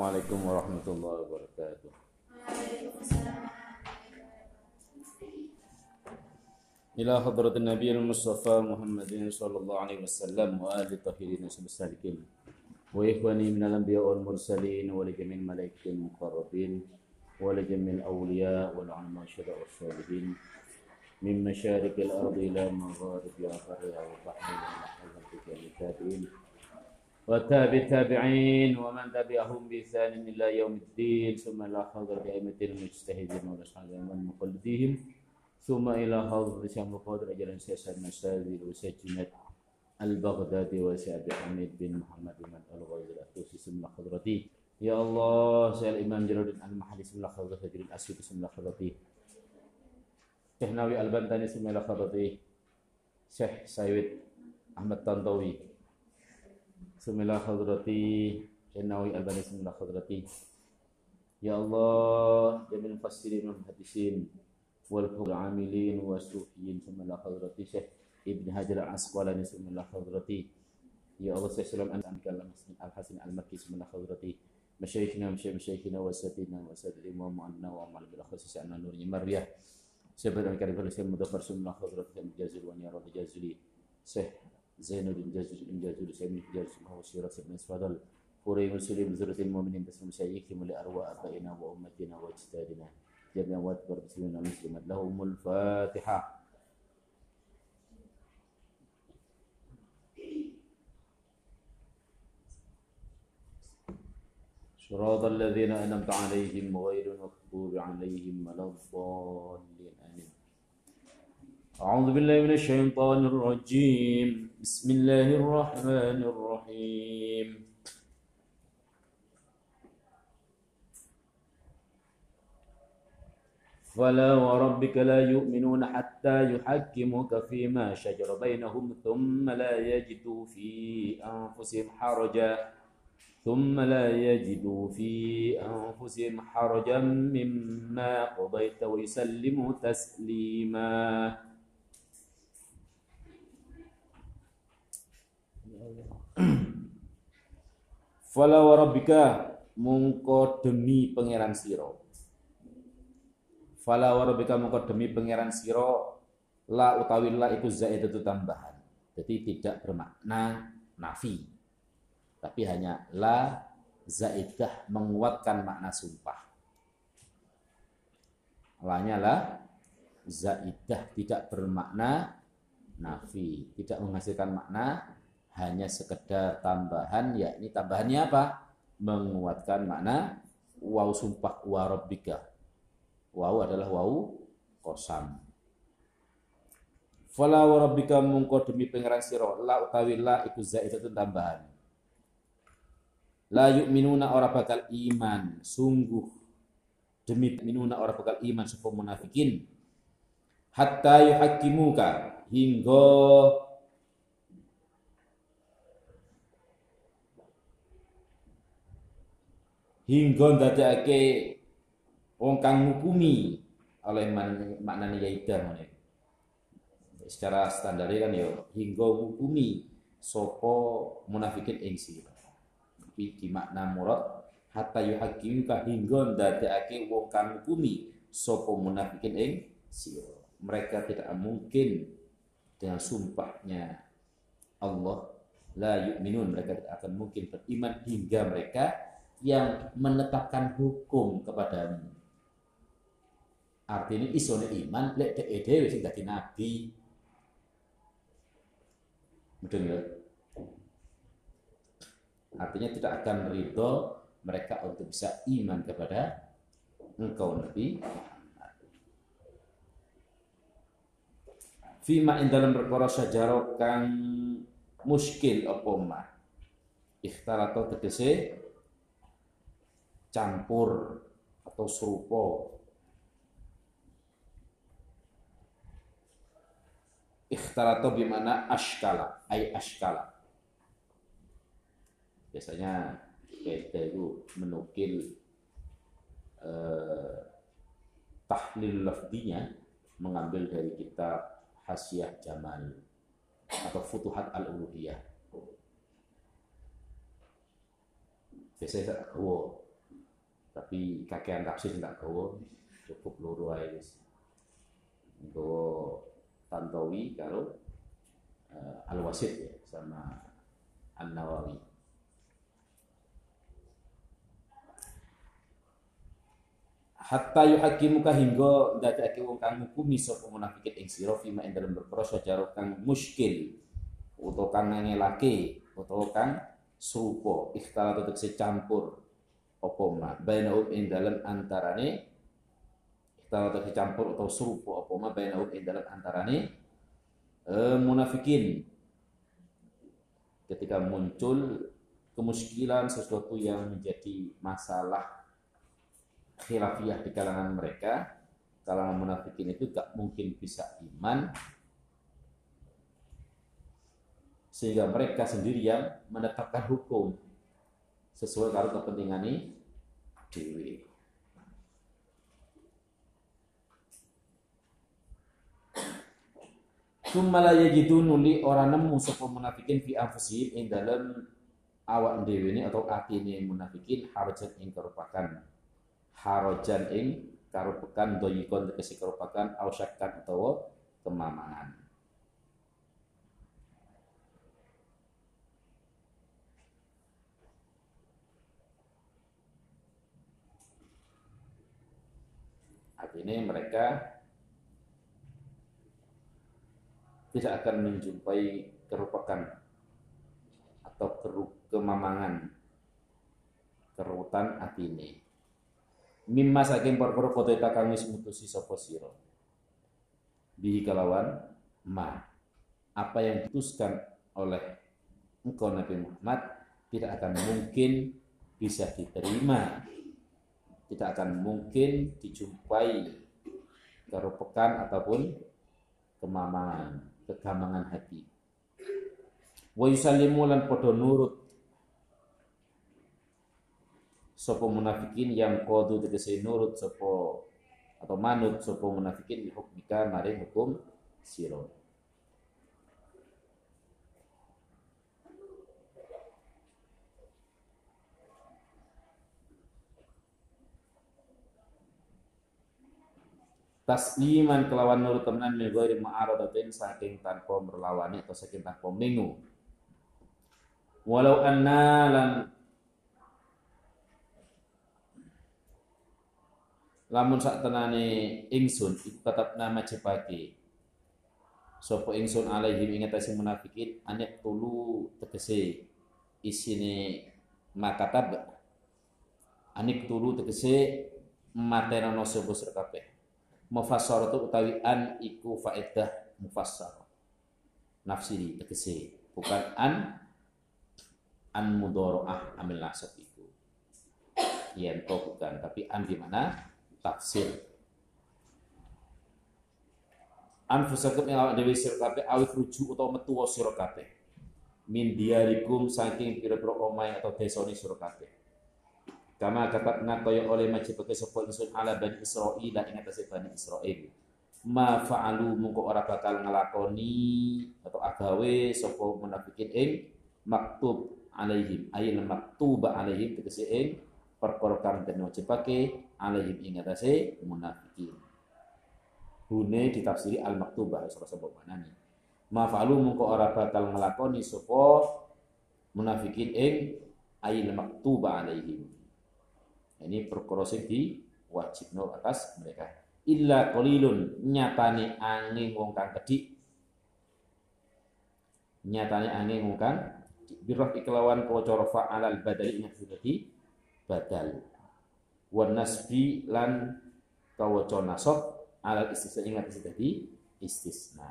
Assalamualaikum 0.00 0.40
warahmatullahi 0.48 1.18
wabarakatuh. 1.28 1.92
إلى 6.96 7.14
حضرة 7.20 7.52
النبي 7.60 7.88
المصطفى 8.00 8.54
محمد 8.64 9.12
صلى 9.28 9.56
الله 9.60 9.76
عليه 9.84 9.98
وسلم 10.08 10.50
وآل 10.56 10.88
الطاهرين 10.88 11.44
والسالكين 11.44 12.16
وإخواني 12.96 13.46
من 13.52 13.62
الأنبياء 13.68 14.00
والمرسلين 14.00 14.88
ولجميع 14.88 15.36
الملائكة 15.36 15.84
المقربين 15.92 16.72
ولجميع 17.44 17.94
الأولياء 18.00 18.72
والعلماء 18.72 19.20
والشهداء 19.20 19.56
والصالحين 19.60 20.26
من 21.20 21.44
مشارق 21.44 21.96
الأرض 22.00 22.36
إلى 22.40 22.72
مغاربها 22.72 23.52
وبحرها 23.52 24.02
وبحرها 24.08 24.68
وحلقها 24.80 25.56
التابعين 25.60 26.24
وتابع 27.30 27.78
التابعين 27.86 28.74
ومن 28.74 29.06
تبعهم 29.14 29.68
بإحسان 29.68 30.12
إلى 30.28 30.58
يوم 30.58 30.74
الدين 30.82 31.36
ثم 31.36 31.62
إلى 31.62 31.80
حضرة 31.94 32.26
أئمة 32.26 32.58
المجتهدين 32.62 33.42
والأصحاب 33.48 33.90
ومقلديهم 34.10 34.92
ثم 35.62 35.86
إلى 35.88 36.18
حضرة 36.30 36.66
شيخ 36.66 36.86
القادر 36.90 37.30
أجل 37.30 37.60
سياسة 37.60 37.94
المساجد 37.94 38.60
وسجنة 38.66 39.30
البغدادي 40.02 40.78
وسعد 40.82 41.32
حميد 41.32 41.70
بن 41.78 42.02
محمد 42.02 42.34
بن 42.42 42.52
الغازي 42.74 43.12
الأتوسي 43.14 43.58
ثم 43.58 43.86
حضرتي. 43.86 44.36
يا 44.80 44.96
الله 45.02 45.72
سيد 45.78 45.94
الإمام 45.94 46.26
جلال 46.26 46.48
الدين 46.50 46.66
المحلي 46.66 47.04
ثم 47.06 47.26
حضرة 47.26 47.62
جلال 47.62 47.86
الأسود 47.86 48.16
ثم 48.16 48.42
حضرتي 48.46 48.90
Syekh 50.60 50.76
Nawi 50.76 50.92
Al-Bantani 50.92 51.48
Sumaila 51.48 51.80
Khatati 51.88 52.36
Syekh 53.32 53.64
Sayyid 53.64 54.20
Ahmad 54.76 55.00
Tantawi 55.08 55.56
Sumaila 55.56 55.69
بسم 57.00 57.16
الله 57.20 57.38
حضرتي 57.48 58.02
النووي 58.76 59.16
الباني 59.16 59.40
بسم 59.40 59.56
الله 59.64 59.72
حضرتي 59.80 60.18
يا 61.42 61.56
الله 61.56 62.68
يا 62.72 62.76
من 62.78 62.86
المفسرين 62.92 63.48
والمحدثين 63.48 64.16
والفقهاء 64.92 65.26
العاملين 65.26 65.96
والصوفيين 65.98 66.76
بسم 66.84 67.00
الله 67.00 67.16
حضرتي 67.16 67.64
شيخ 67.64 67.84
ابن 68.28 68.46
هاجر 68.52 68.76
العسقلاني 68.84 69.42
بسم 69.42 69.64
الله 69.68 69.82
حضرتي 69.82 70.38
يا 71.24 71.32
الله 71.32 71.48
شيخ 71.56 71.66
سلام 71.72 71.88
أنك 71.88 72.24
الحسن 72.84 73.16
المكي 73.24 73.56
بسم 73.56 73.74
الله 73.74 73.86
حضرتي 73.96 74.36
مشايخنا 74.80 75.26
مشايخنا 75.56 75.98
وسادتنا 76.00 76.60
وسادة 76.60 77.00
الإمام 77.00 77.32
وأنا 77.38 77.68
وأمال 77.72 78.04
بالأخص 78.12 78.44
سعنا 78.44 78.76
نور 78.76 78.92
مريح 79.08 79.48
سبحانك 80.20 80.62
رب 80.62 80.80
العالمين 80.80 81.12
مدبر 81.16 81.40
سمنا 81.40 81.72
حضرتك 81.72 82.16
الجزل 82.18 82.60
ونيا 82.68 82.90
رب 82.92 83.06
الجزلين 83.08 83.56
صح 84.04 84.28
زينب 84.80 85.16
إنجاز 85.26 85.64
إنجاز 85.72 85.94
الإسلام 85.98 86.42
إنجاز 86.48 86.68
ما 86.84 86.94
وسيرة 86.94 87.32
الناس 87.38 87.66
فضل 87.66 87.98
فوري 88.44 88.74
مسلم 88.74 89.12
مزرة 89.12 89.42
المؤمنين 89.42 89.84
بس 89.84 90.04
سيكتم 90.10 90.64
لأرواء 90.64 91.12
أبائنا 91.12 91.52
وأمتنا 91.60 92.18
وأجدادنا 92.18 92.88
جميع 93.36 93.58
واتبر 93.58 93.98
مسلمين 94.04 94.36
ومسلمات 94.36 94.82
لهم 94.86 95.22
الفاتحة. 95.22 96.40
شراط 104.90 105.24
الذين 105.24 105.72
أنمت 105.72 106.10
عليهم 106.10 106.76
غير 106.76 107.14
المغضوب 107.14 107.78
عليهم 107.78 108.46
ولا 108.46 108.64
الضالين 108.64 109.92
آمين 110.06 110.29
أعوذ 111.80 112.12
بالله 112.12 112.36
من 112.44 112.52
الشيطان 112.60 113.24
الرجيم. 113.24 114.28
بسم 114.60 114.88
الله 114.96 115.28
الرحمن 115.40 116.18
الرحيم. 116.32 117.46
فلا 123.96 124.30
وربك 124.34 124.96
لا 124.96 125.20
يؤمنون 125.32 125.80
حتى 125.88 126.36
يحكموك 126.52 127.32
فيما 127.48 127.94
شجر 127.94 128.28
بينهم 128.36 129.00
ثم 129.04 129.50
لا 129.50 129.80
يجدوا 129.80 130.44
في 130.52 130.70
أنفسهم 131.24 131.86
حرجا. 131.96 132.52
ثم 133.44 133.80
لا 133.80 134.06
يجدوا 134.12 134.88
في 134.88 135.12
أنفسهم 135.56 136.40
حرجا 136.40 136.98
مما 137.36 138.12
قضيت 138.36 138.82
ويسلموا 138.82 139.72
تسليما. 139.82 140.92
Fala 148.30 148.62
warabbika 148.62 149.50
mungko 149.74 150.62
demi 150.62 151.10
pangeran 151.10 151.50
siro. 151.50 152.06
Fala 153.82 154.14
warabbika 154.14 154.54
mungko 154.54 154.86
demi 154.86 155.10
pangeran 155.10 155.50
siro 155.50 156.22
la 156.70 157.02
utawi 157.02 157.34
la 157.34 157.50
iku 157.50 157.66
zaidatu 157.66 158.22
tambahan. 158.22 158.78
Jadi 159.18 159.34
tidak 159.42 159.82
bermakna 159.82 160.70
nafi 160.94 161.60
tapi 162.40 162.64
hanya 162.64 163.04
la 163.12 163.60
zaidah 164.08 164.88
menguatkan 164.88 165.60
makna 165.62 165.92
sumpah. 165.92 166.40
Lanya 168.80 169.16
la 169.20 169.36
zaidah 170.24 171.12
tidak 171.12 171.52
bermakna 171.52 172.40
nafi, 172.96 173.68
tidak 173.76 174.00
menghasilkan 174.00 174.56
makna 174.56 175.19
hanya 175.60 175.86
sekedar 175.86 176.58
tambahan 176.64 177.36
yakni 177.36 177.68
tambahannya 177.68 178.20
apa? 178.26 178.44
menguatkan 179.00 179.88
makna 179.88 180.44
waw 180.80 181.08
sumpah 181.12 181.64
wa. 181.64 181.88
Waw 183.30 183.56
adalah 183.64 183.88
waw 183.88 184.28
kosam. 184.84 185.40
Fala 187.30 187.64
wa 187.64 187.88
mungko 188.20 188.66
demi 188.68 188.90
pangeran 188.90 189.22
sira 189.22 189.46
la 189.62 189.86
utawi 189.86 190.18
la 190.18 190.44
iku 190.44 190.60
zaidatun 190.60 191.14
tambahan 191.14 191.62
La 193.50 193.70
yu'minuna 193.70 194.34
ora 194.34 194.50
bakal 194.50 194.86
iman 194.90 195.62
sungguh 195.62 196.26
demi 197.26 197.58
minuna 197.62 198.02
ora 198.02 198.14
bakal 198.14 198.42
iman 198.42 198.66
sapa 198.66 198.90
munafikin 198.90 199.62
hatta 200.74 201.22
yuhaqqimuka 201.26 202.08
hingga 202.50 203.06
hingga 210.10 210.58
ndadekake 210.58 211.20
wong 212.42 212.58
kang 212.58 212.90
ngukumi 212.90 213.62
oleh 214.02 214.26
maknane 214.82 215.22
yaida 215.22 215.70
ngene 215.70 215.86
secara 217.30 217.70
standar 217.70 218.10
kan 218.10 218.34
ya 218.34 218.50
hingga 218.74 219.06
ngukumi 219.06 219.86
sapa 220.18 220.74
munafikin 221.30 221.78
ing 221.78 221.94
sira 221.94 222.34
tapi 222.98 223.38
di 223.38 223.46
makna 223.54 223.86
murad 223.94 224.40
hatta 224.74 224.98
yuhaqqimuka 225.02 225.86
hingga 225.86 226.34
ndadekake 226.34 227.06
wong 227.06 227.30
kang 227.30 227.62
hukumi 227.62 228.10
sapa 228.30 228.70
munafikin 228.70 229.34
ing 229.34 229.52
sira. 229.90 230.38
Mereka 230.60 231.08
tidak 231.08 231.26
mungkin 231.40 232.06
dengan 232.76 233.00
sumpahnya 233.00 233.96
Allah 234.80 235.28
la 235.76 235.94
yu'minun 236.00 236.52
mereka 236.52 236.76
tidak 236.76 236.92
akan 237.00 237.12
mungkin 237.16 237.44
beriman 237.48 237.94
hingga 238.04 238.40
mereka 238.48 238.84
yang 239.40 239.92
menetapkan 239.96 240.76
hukum 240.76 241.40
kepadamu. 241.44 242.04
Artinya 243.90 244.28
isone 244.30 244.70
iman 244.86 245.18
lek 245.18 245.34
dhewe 245.66 245.90
sing 245.90 246.04
dadi 246.04 246.22
nabi. 246.22 246.70
Mudeng 249.60 249.84
ya. 249.88 249.98
Artinya 252.60 252.88
tidak 252.92 253.12
akan 253.22 253.50
ridho 253.50 253.90
mereka 254.44 254.80
untuk 254.86 255.12
bisa 255.12 255.44
iman 255.48 255.84
kepada 255.84 256.50
engkau 257.20 257.60
Nabi 257.60 258.00
Fima 262.00 262.40
in 262.40 262.48
dalam 262.48 262.72
perkara 262.72 263.06
sajaro 263.06 263.76
kang 263.76 264.08
muskil 265.04 265.68
apa 265.68 265.90
ma 266.00 266.22
atau 267.20 267.82
tegese 267.92 268.56
campur 270.30 271.20
atau 271.66 271.86
serupa 271.90 272.42
atau 277.50 278.10
bimana 278.14 278.70
ashkala 278.70 279.42
ay 279.50 279.74
ashkala 279.74 280.30
biasanya 282.54 283.18
kita 283.50 284.10
itu 284.10 284.46
menukil 284.56 285.34
eh, 286.62 287.38
tahlil 288.50 289.06
lafdinya 289.06 289.70
mengambil 290.20 290.68
dari 290.68 290.92
kitab 290.98 291.60
Hasyiah 291.88 292.38
Jamal 292.42 292.92
atau 293.70 294.02
Futuhat 294.02 294.50
Al-Uluhiyah. 294.54 295.18
Biasanya 298.80 299.36
oh, 299.36 299.79
tapi 300.70 301.26
kakean 301.26 301.66
tafsir 301.66 301.98
tak 301.98 302.22
gawa 302.22 302.54
cukup 303.06 303.34
loro 303.42 303.74
ae 303.74 303.90
wis. 303.98 304.18
Nggawa 305.42 306.20
Tantowi 306.70 307.34
kalau 307.34 307.66
uh, 308.70 309.10
Al-Wasit 309.10 309.66
ya 309.66 309.72
sama 309.82 310.46
An-Nawawi. 311.18 311.74
Hatta 317.18 317.62
yuhakimuka 317.62 318.34
hingga 318.34 318.98
dadake 318.98 319.38
wong 319.42 319.58
kang 319.62 319.78
ngukumi 319.78 320.18
sapa 320.18 320.50
munafikin 320.50 321.06
ing 321.06 321.06
sira 321.06 321.38
fima 321.38 321.62
ing 321.62 321.70
dalem 321.70 321.94
perkara 321.94 322.26
sajaro 322.26 322.74
kang 322.74 322.98
muskil 323.06 323.70
utawa 324.34 324.74
kang 324.74 324.90
ngelake 324.90 325.86
utawa 325.94 326.26
kang 326.34 326.58
serupa 326.98 327.70
ikhtalat 327.78 328.26
tegese 328.26 328.58
campur 328.58 329.19
apa 329.80 330.04
ma? 330.12 330.30
Bainahum 330.36 330.92
ing 330.92 331.08
dalem 331.08 331.40
antarane 331.42 332.28
ikhtalat 333.40 333.80
tegese 333.80 333.96
campur 333.96 334.36
atau 334.36 334.48
serupa 334.52 335.02
apa 335.04 335.12
ma? 335.16 335.28
Bainahum 335.32 335.72
ing 335.72 335.82
dalem 335.82 336.04
antarane 336.06 336.56
eh, 337.66 337.96
munafikin. 337.98 338.84
Ketika 340.70 341.02
muncul 341.02 341.90
kemuskilan 342.38 343.10
sesuatu 343.10 343.58
yang 343.58 343.98
menjadi 343.98 344.54
masalah 344.62 345.44
khilafiyah 346.62 347.24
di 347.24 347.30
kalangan 347.34 347.74
mereka 347.74 348.40
kalangan 348.84 349.16
munafikin 349.22 349.70
itu 349.70 349.92
gak 349.92 350.12
mungkin 350.16 350.56
bisa 350.56 350.98
iman 351.04 351.52
sehingga 354.72 355.04
mereka 355.12 355.44
sendiri 355.44 355.84
yang 355.84 356.08
menetapkan 356.32 356.88
hukum 356.88 357.36
sesuai 358.40 358.72
kepentingan 358.72 359.44
ini 359.44 359.76
dewi. 360.48 361.04
Sumala 367.30 367.76
yajidu 367.76 368.24
nuli 368.26 368.64
orang 368.64 368.96
nemu 368.96 369.20
sapa 369.20 369.46
munafikin 369.46 370.02
fi 370.02 370.18
anfusihim 370.18 370.74
ing 370.74 370.84
dalam 370.90 371.46
awak 372.08 372.42
dewi 372.42 372.74
ini 372.74 372.82
atau 372.88 373.06
ini 373.30 373.62
munafikin 373.62 374.26
harajat 374.34 374.74
ing 374.82 374.90
kerupakan 374.90 375.62
harajan 376.40 377.06
ing 377.14 377.26
karupekan 377.70 378.42
doyikon 378.42 378.90
tegese 378.90 379.20
karupakan 379.20 379.78
ausyakan 379.78 380.42
utawa 380.42 380.90
kemamangan 381.22 381.99
Artinya 393.30 393.54
mereka 393.62 394.04
tidak 397.54 397.82
akan 397.82 397.96
menjumpai 398.10 398.90
kerupakan 399.06 399.60
atau 401.06 401.28
kemamangan 401.94 402.74
kerutan 404.18 404.82
atine 404.82 405.46
mimma 406.50 406.82
saking 406.82 407.14
perkara 407.14 407.54
kota 407.54 407.78
kang 407.78 408.10
wis 408.10 408.26
mutusi 408.26 408.66
sapa 408.66 408.98
sira. 408.98 409.30
Bihi 410.74 411.06
kalawan 411.06 411.62
ma 412.10 412.42
apa 413.14 413.38
yang 413.38 413.62
diputuskan 413.62 414.18
oleh 414.58 414.82
engkau 415.62 415.94
Nabi 415.94 416.18
Muhammad 416.18 416.60
tidak 417.14 417.38
akan 417.38 417.52
mungkin 417.54 418.34
bisa 418.80 419.06
diterima 419.14 420.02
tidak 421.10 421.34
akan 421.34 421.58
mungkin 421.58 422.38
dijumpai 422.38 423.34
kerupekan 424.30 425.10
ataupun 425.10 425.58
kemamangan 426.38 427.18
kegamangan 427.50 428.06
hati. 428.14 428.46
Wa 429.98 430.06
yusallimu 430.06 430.70
lan 430.70 430.86
padha 430.86 431.10
nurut. 431.10 431.58
Sopo 434.54 434.86
munafikin 434.86 435.56
yang 435.56 435.82
kodu 435.82 436.22
tegese 436.22 436.62
nurut 436.62 436.94
sopo 436.94 437.64
atau 438.20 438.36
manut 438.36 438.78
sopo 438.84 439.08
munafikin 439.08 439.66
dihukmika 439.66 440.28
maring 440.28 440.68
hukum 440.68 441.00
siro 441.40 441.99
tasliman 454.10 454.90
kelawan 454.90 455.22
nurut 455.22 455.46
temenan 455.46 455.78
min 455.78 455.94
ghairi 455.94 456.18
ma'aradatin 456.18 456.90
saking 456.90 457.38
tanpa 457.38 457.78
merlawani 457.78 458.42
atau 458.42 458.50
saking 458.50 458.82
tanpa 458.82 459.06
mengu 459.06 459.54
walau 461.22 461.62
anna 461.62 462.26
lan 462.26 462.50
lamun 467.30 467.62
sak 467.62 467.86
tenane 467.86 468.26
ingsun 468.74 469.14
iku 469.14 469.46
tetap 469.46 469.78
nama 469.78 470.02
cepake 470.02 470.74
sapa 472.02 472.34
ingsun 472.34 472.66
alaihim 472.66 473.14
ing 473.14 473.30
atase 473.30 473.54
munafikin 473.54 474.18
anek 474.26 474.58
tulu 474.58 475.30
tegese 475.38 476.10
isine 476.66 477.46
makatab. 477.94 478.74
Anik 479.94 480.26
tulu 480.30 480.56
tegese 480.58 481.28
materano 481.76 482.42
sira 482.42 482.90
kabeh 482.94 483.29
mufassaratu 483.90 484.70
utawi 484.70 485.02
an 485.02 485.36
iku 485.42 485.74
faedah 485.76 486.56
mufassar. 486.62 487.18
Nafsiri 488.24 488.78
tegese 488.78 489.50
bukan 489.50 489.82
an 489.98 490.38
an 491.74 491.86
mudoroah 491.98 492.78
amil 492.78 493.02
nasab 493.02 493.34
iku. 493.36 493.66
Yen 494.94 495.26
to 495.26 495.36
bukan 495.42 495.82
tapi 495.82 496.06
an 496.06 496.22
di 496.24 496.38
mana? 496.38 496.70
Tafsir. 497.20 497.90
Anfusakum 500.90 501.46
yang 501.46 501.62
awak 501.62 501.78
dewi 501.78 501.94
sira 501.94 502.18
kabeh 502.18 502.42
awit 502.50 502.74
rujuk 502.74 503.14
utawa 503.14 503.38
metu 503.38 503.54
sira 503.70 503.94
kabeh. 503.94 504.26
Min 505.10 505.34
diarikum 505.34 506.06
saking 506.06 506.62
pira-pira 506.62 506.94
omahe 506.94 507.38
atau 507.42 507.54
desane 507.54 507.94
sira 507.94 508.14
kabeh 508.14 508.59
kama 509.60 509.92
katatna 509.92 510.40
kaya 510.40 510.64
oleh 510.64 510.88
majibake 510.88 511.36
sapa 511.36 511.68
ingsun 511.68 511.92
ala 511.92 512.16
bani 512.16 512.40
Israil 512.40 512.96
ing 512.96 513.16
atase 513.20 513.44
bani 513.44 513.68
Israil 513.76 514.32
ma 514.88 515.20
fa'alu 515.20 515.76
mungko 515.76 516.08
ora 516.08 516.24
bakal 516.24 516.64
ngelakoni 516.64 517.36
atau 518.00 518.24
agawe 518.24 518.96
sapa 518.96 519.20
munafikin 519.20 519.92
ing 519.92 520.10
maktub 520.64 521.28
alaihim 521.52 522.08
ayil 522.16 522.40
maktuba 522.40 523.12
alaihim 523.20 523.60
tegese 523.60 523.84
ing 523.84 524.16
perkara 524.56 524.96
kang 525.04 525.28
den 525.28 525.44
wajibake 525.44 526.24
alaihim 526.40 526.80
ing 526.80 526.96
atase 527.04 527.60
munafikin. 527.60 528.32
Hune 529.68 530.02
ditafsiri 530.10 530.58
al 530.64 530.80
maktubah 530.80 531.28
ora 531.28 531.46
sebab 531.46 531.70
manane. 531.84 532.16
Mafalu 532.72 533.20
mungko 533.20 533.52
ora 533.52 533.76
bakal 533.76 534.16
nglakoni 534.16 534.64
sapa 534.64 535.28
munafikin 536.16 536.70
ing 536.72 536.94
ayil 537.60 537.92
maktuba 537.92 538.64
alaihim. 538.64 539.19
Ini 540.20 540.52
perkara 540.52 540.84
sing 540.84 541.08
diwajibno 541.08 542.36
atas 542.36 542.76
mereka. 542.80 543.08
Illa 543.48 543.88
qalilun 543.96 544.60
nyatane 544.68 545.40
angin 545.40 545.96
wong 545.96 546.12
kang 546.12 546.36
kedik. 546.36 546.76
Nyatane 549.08 549.48
angin 549.48 549.88
wong 549.88 549.96
kang 549.96 550.16
birrah 550.84 551.10
iklawan 551.16 551.64
kawaca 551.66 552.04
fa'alal 552.08 552.60
badali 552.60 553.00
ing 553.00 553.08
badal. 554.28 554.84
Wan 555.72 555.96
nasbi 555.96 556.68
lan 556.68 557.16
kawaca 557.74 558.20
nasab 558.20 558.58
ala 559.00 559.32
istisna 559.32 559.64
ingat 559.64 559.88
tadi 560.04 560.46
istisna. 560.78 561.48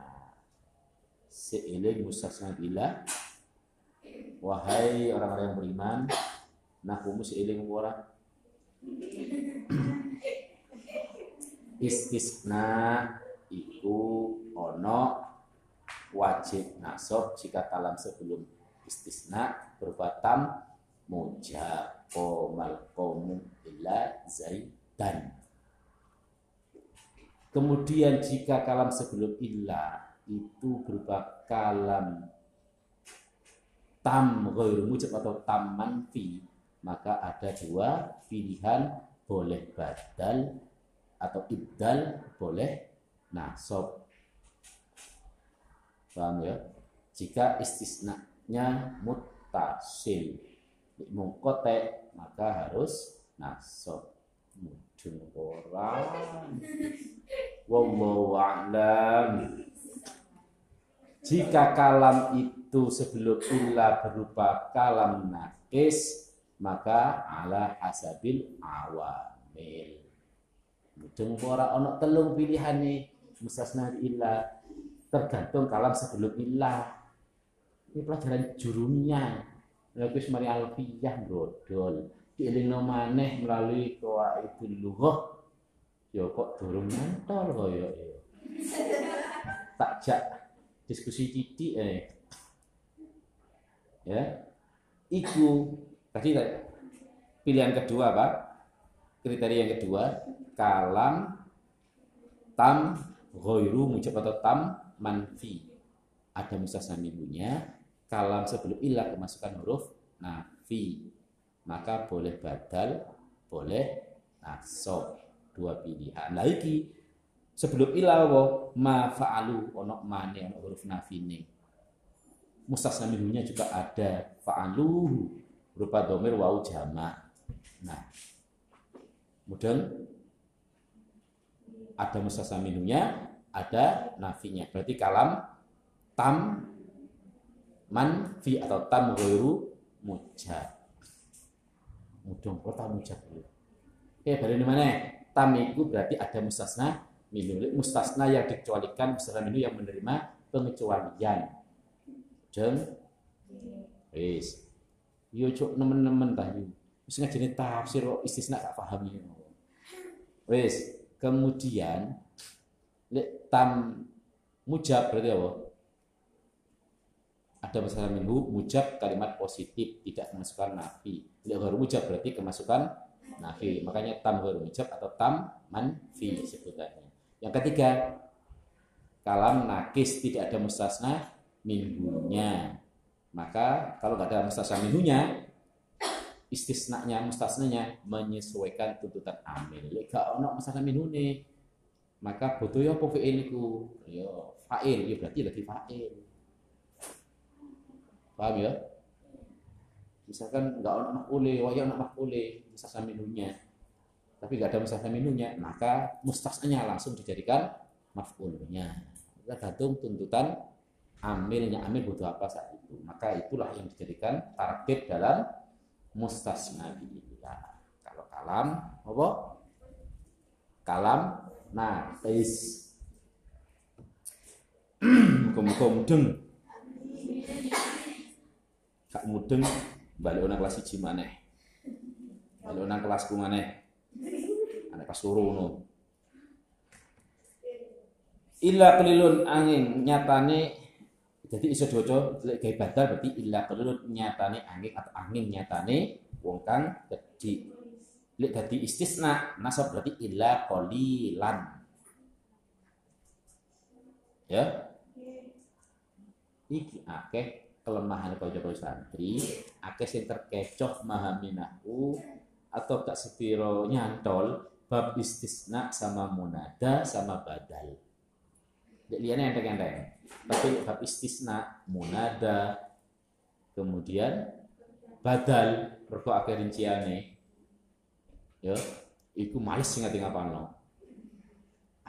Seiling 1.30 2.06
mustasna 2.06 2.54
bila 2.54 3.06
wahai 4.40 5.12
orang-orang 5.12 5.46
yang 5.52 5.58
beriman 5.58 6.00
nahwu 6.84 7.22
seiling 7.22 7.68
ora 7.68 7.92
istisna 11.80 12.68
iku 13.48 14.36
ono 14.52 15.24
wajib 16.12 16.78
nasab 16.84 17.40
jika 17.40 17.72
kalam 17.72 17.96
sebelum 17.96 18.44
istisna 18.84 19.76
berbatam 19.80 20.60
mujab 21.08 22.06
qomal 22.12 22.90
qawmu 22.94 23.40
illa 23.66 24.26
zaidan. 24.28 25.34
Kemudian 27.50 28.22
jika 28.22 28.62
kalam 28.62 28.94
sebelum 28.94 29.40
illa 29.42 30.14
itu 30.30 30.86
berupa 30.86 31.46
kalam 31.50 32.30
tam 34.06 34.54
ghairu 34.54 34.86
mujab 34.86 35.18
atau 35.18 35.42
tam 35.42 35.74
manfi, 35.74 36.46
maka 36.84 37.20
ada 37.20 37.52
dua 37.60 38.20
pilihan 38.32 38.96
boleh 39.28 39.70
badal 39.76 40.58
atau 41.20 41.42
ibdal 41.52 42.24
boleh 42.40 42.88
nasab. 43.36 44.08
Paham 46.16 46.42
ya? 46.44 46.56
Jika 47.14 47.60
istisnanya 47.60 48.98
mutasil 49.04 50.40
mungkote 51.12 52.12
maka 52.16 52.68
harus 52.68 53.20
nasab. 53.40 54.12
Mudeng 54.60 55.32
orang. 55.32 56.60
Wallahu 57.72 58.36
a'lam. 58.36 59.64
Jika 61.24 61.78
kalam 61.78 62.36
itu 62.36 62.90
sebelum 62.90 63.40
illa 63.54 64.02
berupa 64.04 64.74
kalam 64.76 65.32
nakis, 65.32 66.29
maka 66.60 67.24
ala 67.28 67.80
hasabil 67.80 68.60
awamil. 68.60 70.04
Mudeng 71.00 71.40
ora 71.40 71.72
ono 71.80 71.96
telung 71.96 72.36
pilihane 72.36 73.08
mustasna 73.40 73.96
illa 74.04 74.44
tergantung 75.08 75.72
kalam 75.72 75.96
sebelum 75.96 76.36
illa. 76.36 76.92
Ini 77.90 78.04
pelajaran 78.04 78.60
jurumnya. 78.60 79.42
Lha 79.96 80.06
wis 80.12 80.28
mari 80.30 80.46
alfiyah 80.46 81.26
brodol. 81.26 82.12
Dielingno 82.36 82.84
maneh 82.84 83.40
melalui 83.42 83.98
qawaidul 83.98 84.76
lughah. 84.84 85.18
Ya 86.12 86.28
kok 86.28 86.60
durung 86.60 86.92
nantol 86.92 87.48
kaya 87.56 87.88
ya. 87.88 88.18
Tak 89.80 89.92
jak 90.04 90.22
diskusi 90.90 91.30
titik 91.30 91.78
eh 91.78 92.02
ya 94.10 94.42
iku 95.14 95.70
tadi 96.10 96.36
pilihan 97.46 97.74
kedua 97.74 98.14
pak. 98.14 98.32
Kriteria 99.20 99.68
yang 99.68 99.72
kedua 99.76 100.04
kalam 100.56 101.36
tam 102.56 102.96
ghairu 103.36 103.88
mujab 103.92 104.16
atau 104.20 104.36
tam 104.40 104.60
manfi. 105.00 105.68
Ada 106.36 106.56
mustasna 106.56 106.96
minhunya 106.96 107.76
kalam 108.08 108.48
sebelum 108.48 108.80
ilah 108.80 109.12
kemasukan 109.12 109.60
huruf 109.60 109.92
nafi. 110.24 111.04
Maka 111.68 112.08
boleh 112.08 112.40
badal 112.40 113.04
boleh 113.52 113.86
nasab 114.40 115.20
dua 115.52 115.84
pilihan. 115.84 116.32
Lagi 116.32 116.88
sebelum 117.60 117.92
ilawo 117.92 118.72
ma 118.80 119.12
fa'alu 119.12 119.76
ono 119.76 120.00
mane 120.08 120.48
ono 120.48 120.58
huruf 120.64 120.88
nafine 120.88 121.44
mustasna 122.70 123.10
minhunya 123.10 123.42
juga 123.44 123.68
ada. 123.74 124.38
Fa'alu 124.40 125.28
berupa 125.80 126.04
domir 126.04 126.36
wau 126.36 126.60
jama. 126.60 127.16
Nah. 127.88 128.12
Kemudian 129.48 129.88
ada 131.96 132.20
mustasna 132.20 132.60
minhunya 132.60 133.32
ada 133.56 134.12
nafinya. 134.20 134.68
Berarti 134.68 135.00
kalam 135.00 135.40
tam 136.20 136.68
man 137.88 138.36
fi 138.44 138.60
atau 138.60 138.92
tam 138.92 139.16
ghairu 139.16 139.72
mujab 140.04 140.78
mudong 142.22 142.62
kota 142.62 142.86
mujab 142.86 143.18
dulu 143.26 143.42
oke 144.22 144.32
balik 144.46 144.62
mana? 144.62 144.88
Tam 145.34 145.56
itu 145.58 145.82
berarti 145.88 146.14
ada 146.20 146.38
mustasna 146.44 147.08
minum. 147.34 147.66
Mustasna 147.74 148.30
yang 148.30 148.46
dikecualikan 148.46 149.18
mustasna 149.18 149.42
minum 149.42 149.62
yang 149.62 149.74
menerima 149.74 150.36
pengecualian. 150.54 151.50
Jeng 152.54 152.78
wis 154.14 154.69
yo 155.30 155.48
cuk 155.54 155.78
nemen-nemen 155.78 156.34
tah 156.34 156.50
yo 156.54 156.66
wis 157.06 157.18
ngajeni 157.22 157.54
tafsir 157.54 158.06
kok 158.06 158.22
istisna 158.26 158.62
gak 158.62 158.74
paham 158.78 159.06
yo 159.10 159.22
wis 160.50 160.98
kemudian 161.22 162.18
lek 163.10 163.50
tam 163.50 164.02
mujab 164.70 165.10
berarti 165.10 165.30
apa? 165.34 165.50
Ada 167.60 167.84
masalah 167.84 168.10
minhu 168.14 168.48
mujab 168.54 169.02
kalimat 169.02 169.36
positif 169.36 170.00
tidak 170.06 170.32
kemasukan 170.32 170.80
nafi. 170.80 171.26
Lek 171.44 171.58
mujab 171.76 172.06
berarti 172.08 172.38
kemasukan 172.38 172.82
nafi. 173.42 173.82
Makanya 173.82 174.22
tam 174.22 174.46
baru 174.46 174.62
mujab 174.62 174.88
atau 174.94 175.10
tam 175.18 175.50
manfi 175.74 176.40
sebutannya 176.46 177.10
yang 177.40 177.56
ketiga, 177.56 178.20
kalam 179.24 179.64
nakis 179.64 180.20
tidak 180.20 180.52
ada 180.52 180.58
mustasna 180.60 181.14
minhunya. 181.64 182.79
Maka 183.36 183.98
kalau 184.02 184.18
nggak 184.18 184.30
ada 184.30 184.48
mustasna 184.50 184.82
minhunya, 184.82 185.46
istisnanya 186.50 187.22
mustasnanya 187.26 188.02
menyesuaikan 188.06 188.98
tuntutan 188.98 189.38
amil. 189.46 189.86
Lek 189.94 190.10
gak 190.10 190.38
ono 190.38 190.58
mustasna 190.58 190.82
maka 192.20 192.60
butuh 192.60 192.84
ya 192.84 192.92
apa 193.00 193.06
fi'il 193.16 193.48
iku? 193.48 193.88
Ya 194.04 194.28
fa'il, 194.68 195.08
ya 195.08 195.16
berarti 195.24 195.40
lagi 195.40 195.62
fa'il. 195.64 196.12
Paham 198.36 198.56
ya? 198.60 198.72
Misalkan 200.28 200.84
nggak 200.84 200.94
ono 200.94 201.10
maf'ule, 201.24 201.64
waya 201.64 201.88
ono 201.88 201.96
maf'ule, 201.96 202.68
mustasna 202.74 203.08
minhunya 203.08 203.70
tapi 204.40 204.56
nggak 204.56 204.72
ada 204.72 204.80
mustasna 204.80 205.12
minunya, 205.12 205.52
maka 205.60 206.24
mustasnanya 206.24 206.88
langsung 206.88 207.12
dijadikan 207.14 207.76
maf'ulnya. 208.16 209.04
Tergantung 209.44 210.00
tuntutan 210.00 210.56
amilnya, 211.20 211.84
amil 211.86 212.12
butuh 212.12 212.36
apa 212.36 212.48
saat 212.48 212.76
itu. 212.76 213.00
Maka 213.04 213.36
itulah 213.36 213.70
yang 213.76 213.88
dijadikan 213.92 214.56
target 214.56 215.08
dalam 215.08 215.48
mustasna 216.16 216.96
billah. 217.00 217.80
Kalau 218.04 218.26
kalam, 218.32 218.68
apa? 219.06 219.28
Kalam 220.88 221.22
tis 222.26 222.54
Muka-muka 225.54 225.86
mudeng. 225.88 226.24
Kak 229.10 229.24
mudeng 229.26 229.64
balik 230.20 230.44
orang 230.44 230.60
kelas 230.60 230.82
1 230.84 231.00
maneh. 231.00 231.32
Balik 232.60 232.82
orang 232.84 233.00
kelasku 233.00 233.34
maneh 233.40 233.80
pas 235.10 235.18
suruh 235.18 235.82
Illa 238.62 239.02
kelilun 239.02 239.50
angin 239.50 240.06
nyatane 240.06 240.78
jadi 241.50 241.66
iso 241.74 241.90
lek 242.46 242.62
gawe 242.62 242.76
badal 242.78 243.06
berarti 243.18 243.30
illa 243.42 243.66
kelilun 243.66 244.06
nyatane 244.06 244.70
angin 244.70 244.94
atau 244.94 245.12
angin 245.18 245.50
nyatane 245.50 245.98
wong 246.46 246.62
kang 246.62 246.94
gedhi. 247.10 247.74
Lek 248.38 248.54
dadi 248.54 248.86
istisna 248.86 249.58
nasab 249.58 249.90
berarti 249.90 250.14
illa 250.30 250.70
qalilan. 250.70 251.58
Ya. 254.46 254.94
Iki 256.70 257.02
akeh 257.10 257.46
kelemahan 257.82 258.38
kaya 258.38 258.62
santri, 258.78 259.42
akeh 259.82 260.06
sing 260.06 260.30
terkecoh 260.30 261.02
memahami 261.02 261.58
nahu 261.58 262.14
atau 262.70 263.02
tak 263.02 263.18
sepiro 263.18 263.90
nyantol 263.90 264.70
bab 264.86 265.18
istisna 265.18 265.90
sama 265.90 266.30
munada 266.30 267.02
sama 267.02 267.42
badal. 267.42 267.98
Lihatnya 269.10 269.50
enteng-enteng. 269.50 270.19
Tapi 270.50 270.82
bab 270.82 271.00
istisna, 271.06 271.84
munada, 271.86 272.78
kemudian 273.78 274.50
badal, 275.22 276.00
rokok 276.10 276.34
akhir 276.34 276.62
rinciane. 276.62 277.38
Ya, 278.60 278.76
iku 279.38 279.62
males 279.62 279.88
sing 279.88 280.04
ati 280.04 280.18
ngapalno. 280.20 280.74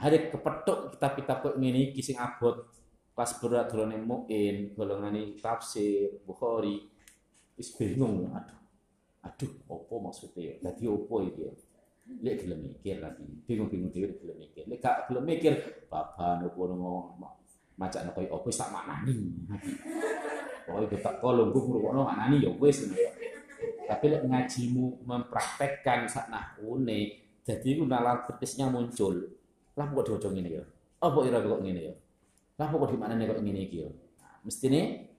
Hari 0.00 0.32
kepetuk 0.32 0.96
kitab-kitab 0.96 1.36
kok 1.44 1.56
ngene 1.60 1.92
iki 1.92 2.00
sing 2.00 2.16
abot 2.16 2.64
pas 3.12 3.28
berat 3.36 3.68
dolane 3.68 4.00
muin, 4.00 4.72
golongane 4.72 5.36
tafsir, 5.36 6.24
Bukhari. 6.24 6.88
Wis 7.60 7.76
bingung, 7.76 8.32
aduh. 8.32 8.56
Aduh, 9.20 9.52
opo 9.68 10.00
maksudnya? 10.00 10.56
Dadi 10.64 10.88
opo 10.88 11.20
iki 11.20 11.44
ya? 11.44 11.52
lek 12.18 12.42
gelem 12.42 12.60
mikir 12.66 12.98
lagi 12.98 13.22
bingung-bingung 13.46 13.94
dhewe 13.94 14.18
gelem 14.18 14.36
mikir 14.42 14.66
lek 14.66 14.82
gak 14.82 15.06
gelem 15.06 15.24
mikir 15.30 15.54
bapak 15.86 16.42
nopo 16.42 16.66
ngono 16.66 17.14
macak 17.80 18.04
nopo 18.04 18.20
opo 18.28 18.52
sak 18.52 18.68
maknani. 18.68 19.16
Pokoke 20.68 21.00
tak 21.00 21.16
kolong 21.24 21.48
gue 21.48 21.62
ngrungokno 21.64 22.04
maknani 22.04 22.44
ya 22.44 22.52
wis 22.60 22.92
tapi 23.88 24.06
lek 24.06 24.22
ngajimu 24.28 25.02
mempraktekkan 25.02 26.04
sak 26.06 26.28
nahune 26.28 27.16
jadi 27.42 27.80
ku 27.80 27.88
nalar 27.88 28.28
petisnya 28.28 28.68
muncul. 28.68 29.16
Lah 29.74 29.88
kok 29.88 30.04
diwaca 30.04 30.28
ngene 30.28 30.60
ya? 30.60 30.64
Apa 31.00 31.24
ira 31.24 31.40
kok 31.40 31.64
ngene 31.64 31.80
ya? 31.88 31.94
Lah 32.60 32.68
kok 32.68 32.86
di 32.92 32.98
mana 33.00 33.16
kok 33.16 33.40
ngene 33.40 33.60
iki 33.64 33.82
ya? 33.82 33.88
Nah, 34.20 34.36
mestine 34.44 35.10